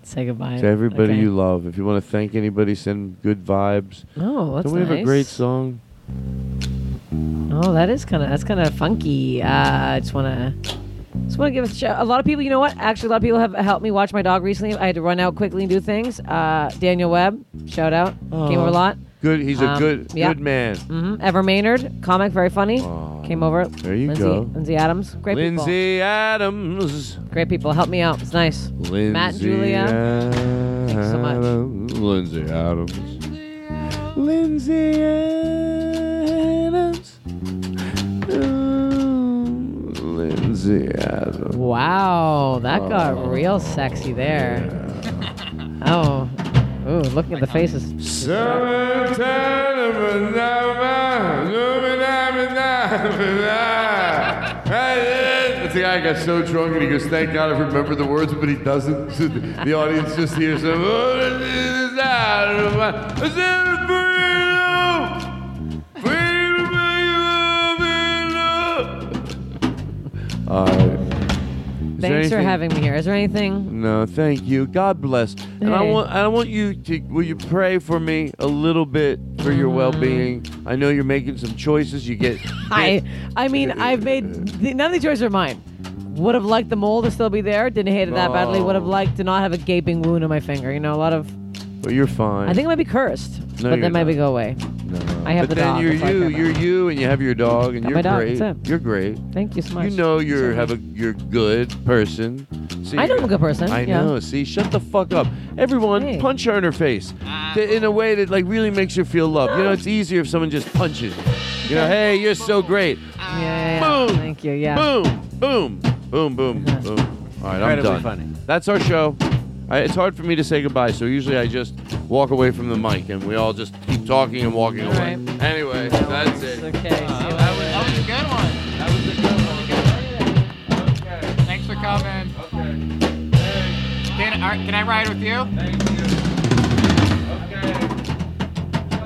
[0.03, 1.21] Say goodbye to everybody Okay.
[1.21, 1.67] you love.
[1.67, 4.05] If you want to thank anybody, send good vibes.
[4.17, 5.81] Oh, that's Don't we have a great song?
[7.53, 9.43] Oh, that is kind of that's kind of funky.
[9.43, 10.27] Uh, I just want
[10.65, 10.73] to
[11.27, 12.01] just want to give a shout.
[12.01, 12.77] A lot of people, you know what?
[12.79, 14.75] Actually, a lot of people have helped me watch my dog recently.
[14.77, 16.21] I had to run out quickly and do things.
[16.21, 18.97] Uh, Daniel Webb, shout out, came over a lot.
[19.21, 19.41] Good.
[19.41, 20.29] He's a Um, good, yeah.
[20.29, 20.77] good man.
[20.77, 22.79] hmm Ever Maynard, comic, very funny.
[23.27, 23.67] came over.
[23.67, 24.41] There you Lindsay, go.
[24.55, 25.15] Lindsay Adams.
[25.21, 25.65] Great people.
[25.65, 27.15] Lindsay Adams.
[27.17, 27.29] people.
[27.33, 27.73] Great people.
[27.73, 28.23] Help me out.
[28.23, 28.71] It's nice.
[28.71, 29.87] Lindsay Matt and Julia.
[30.87, 31.37] Thank you so much.
[31.99, 32.95] Lindsay Adams.
[34.17, 37.19] Lindsay Adams.
[40.01, 41.57] Lindsay Adams.
[41.57, 44.69] Wow, that got real sexy there.
[45.87, 46.29] Oh,
[46.89, 47.93] ooh, looking at the faces.
[55.79, 58.49] The guy got so drunk and he goes, "Thank God I remember the words," but
[58.49, 59.13] he doesn't.
[59.13, 60.83] So the, audience just hears him.
[70.49, 70.98] All right.
[72.01, 72.95] Thanks for anything- having me here.
[72.95, 73.81] Is there anything?
[73.83, 74.67] No, thank you.
[74.67, 75.35] God bless.
[75.61, 75.93] And I Hey.
[75.93, 79.71] want I want you to will you pray for me a little bit for your
[79.71, 79.75] mm.
[79.75, 80.47] well-being?
[80.67, 82.09] I know you're making some choices.
[82.09, 82.39] You get
[82.71, 83.03] I,
[83.37, 85.61] I mean, I've made the, none of these choices are mine.
[86.17, 87.71] Would have liked the mole to still be there.
[87.71, 88.61] Didn't hate it that badly.
[88.61, 90.73] Would have liked to not have a gaping wound on my finger.
[90.73, 91.31] You know, a lot of.
[91.81, 92.49] But you're fine.
[92.49, 94.25] I think it might be cursed, No, but you're then maybe not.
[94.25, 94.57] go away.
[94.89, 95.25] No.
[95.27, 96.19] I have but the then dog, you're that's all I you.
[96.21, 96.39] care about.
[96.39, 98.39] You're you, and you have your dog, and Got you're my dog, great.
[98.39, 98.69] that's it.
[98.69, 99.19] You're great.
[99.33, 99.91] Thank you so much.
[99.91, 102.47] You know you're have a you're good person.
[102.85, 104.01] See, I know I'm a good person, I yeah.
[104.03, 104.19] know.
[104.21, 105.27] See, shut the fuck up,
[105.59, 106.01] everyone.
[106.03, 106.19] Hey.
[106.19, 107.13] Punch her in her face
[107.55, 109.59] to- in a way that like really makes her feel loved.
[109.59, 111.15] You know, it's easier if someone just punches.
[111.17, 111.23] you.
[111.69, 112.99] You know, hey, you're so great.
[113.19, 114.07] Yeah, yeah, yeah.
[114.07, 114.17] Boom.
[114.17, 114.53] Thank you.
[114.53, 114.75] Yeah.
[114.77, 115.81] Boom, boom,
[116.11, 116.99] boom, boom, boom.
[116.99, 118.03] All right, I'm Incredibly done.
[118.03, 118.27] funny.
[118.47, 119.15] That's our show.
[119.71, 121.75] I, it's hard for me to say goodbye, so usually I just
[122.09, 125.17] walk away from the mic and we all just keep talking and walking All away.
[125.17, 125.43] right.
[125.43, 126.65] Anyway, that's it.
[126.65, 126.89] Okay.
[126.89, 127.37] see you later.
[127.37, 128.53] That was a good one.
[128.79, 129.41] That was a good
[130.73, 130.89] one.
[130.91, 131.21] Okay.
[131.45, 132.35] Thanks for coming.
[132.41, 132.73] Okay.
[134.17, 135.45] Can, are, can I ride with you?
[135.55, 136.05] thank you.
[137.45, 137.73] Okay.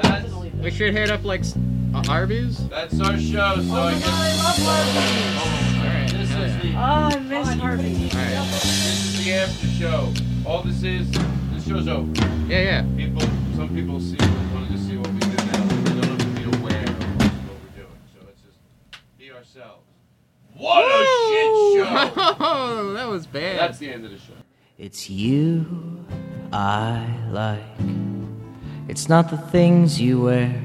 [0.01, 0.33] That's,
[0.63, 1.57] We should hit up like s-
[1.93, 2.69] uh, Arby's.
[2.69, 4.57] that's our show, so I guess.
[4.57, 6.09] All right.
[6.13, 7.95] This is the Oh, I missed Harvey.
[8.15, 8.51] Alright.
[8.53, 8.65] This
[9.19, 10.13] is the after show.
[10.45, 11.09] All this is
[11.53, 12.11] this show's over.
[12.49, 12.85] Yeah, yeah.
[12.97, 13.21] People,
[13.55, 14.17] some people see
[14.53, 15.65] wanted to see what we do now.
[15.65, 18.59] They don't have to be aware of what we're doing, so it's just
[19.19, 19.87] be ourselves.
[20.57, 22.37] What a shit show!
[22.41, 23.61] Oh, that was bad.
[23.61, 24.33] That's the end of the show.
[24.79, 26.05] It's you
[26.53, 27.63] I like.
[28.89, 30.61] It's not the things you wear,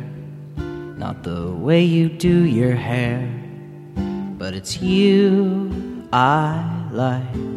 [0.97, 3.32] not the way you do your hair,
[4.39, 7.57] but it's you I like.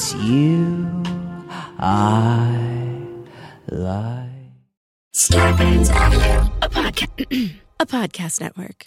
[0.00, 1.02] It's you
[1.78, 2.96] I
[3.70, 4.30] like.
[5.12, 8.86] Starburns Audio, a, podca- a podcast network.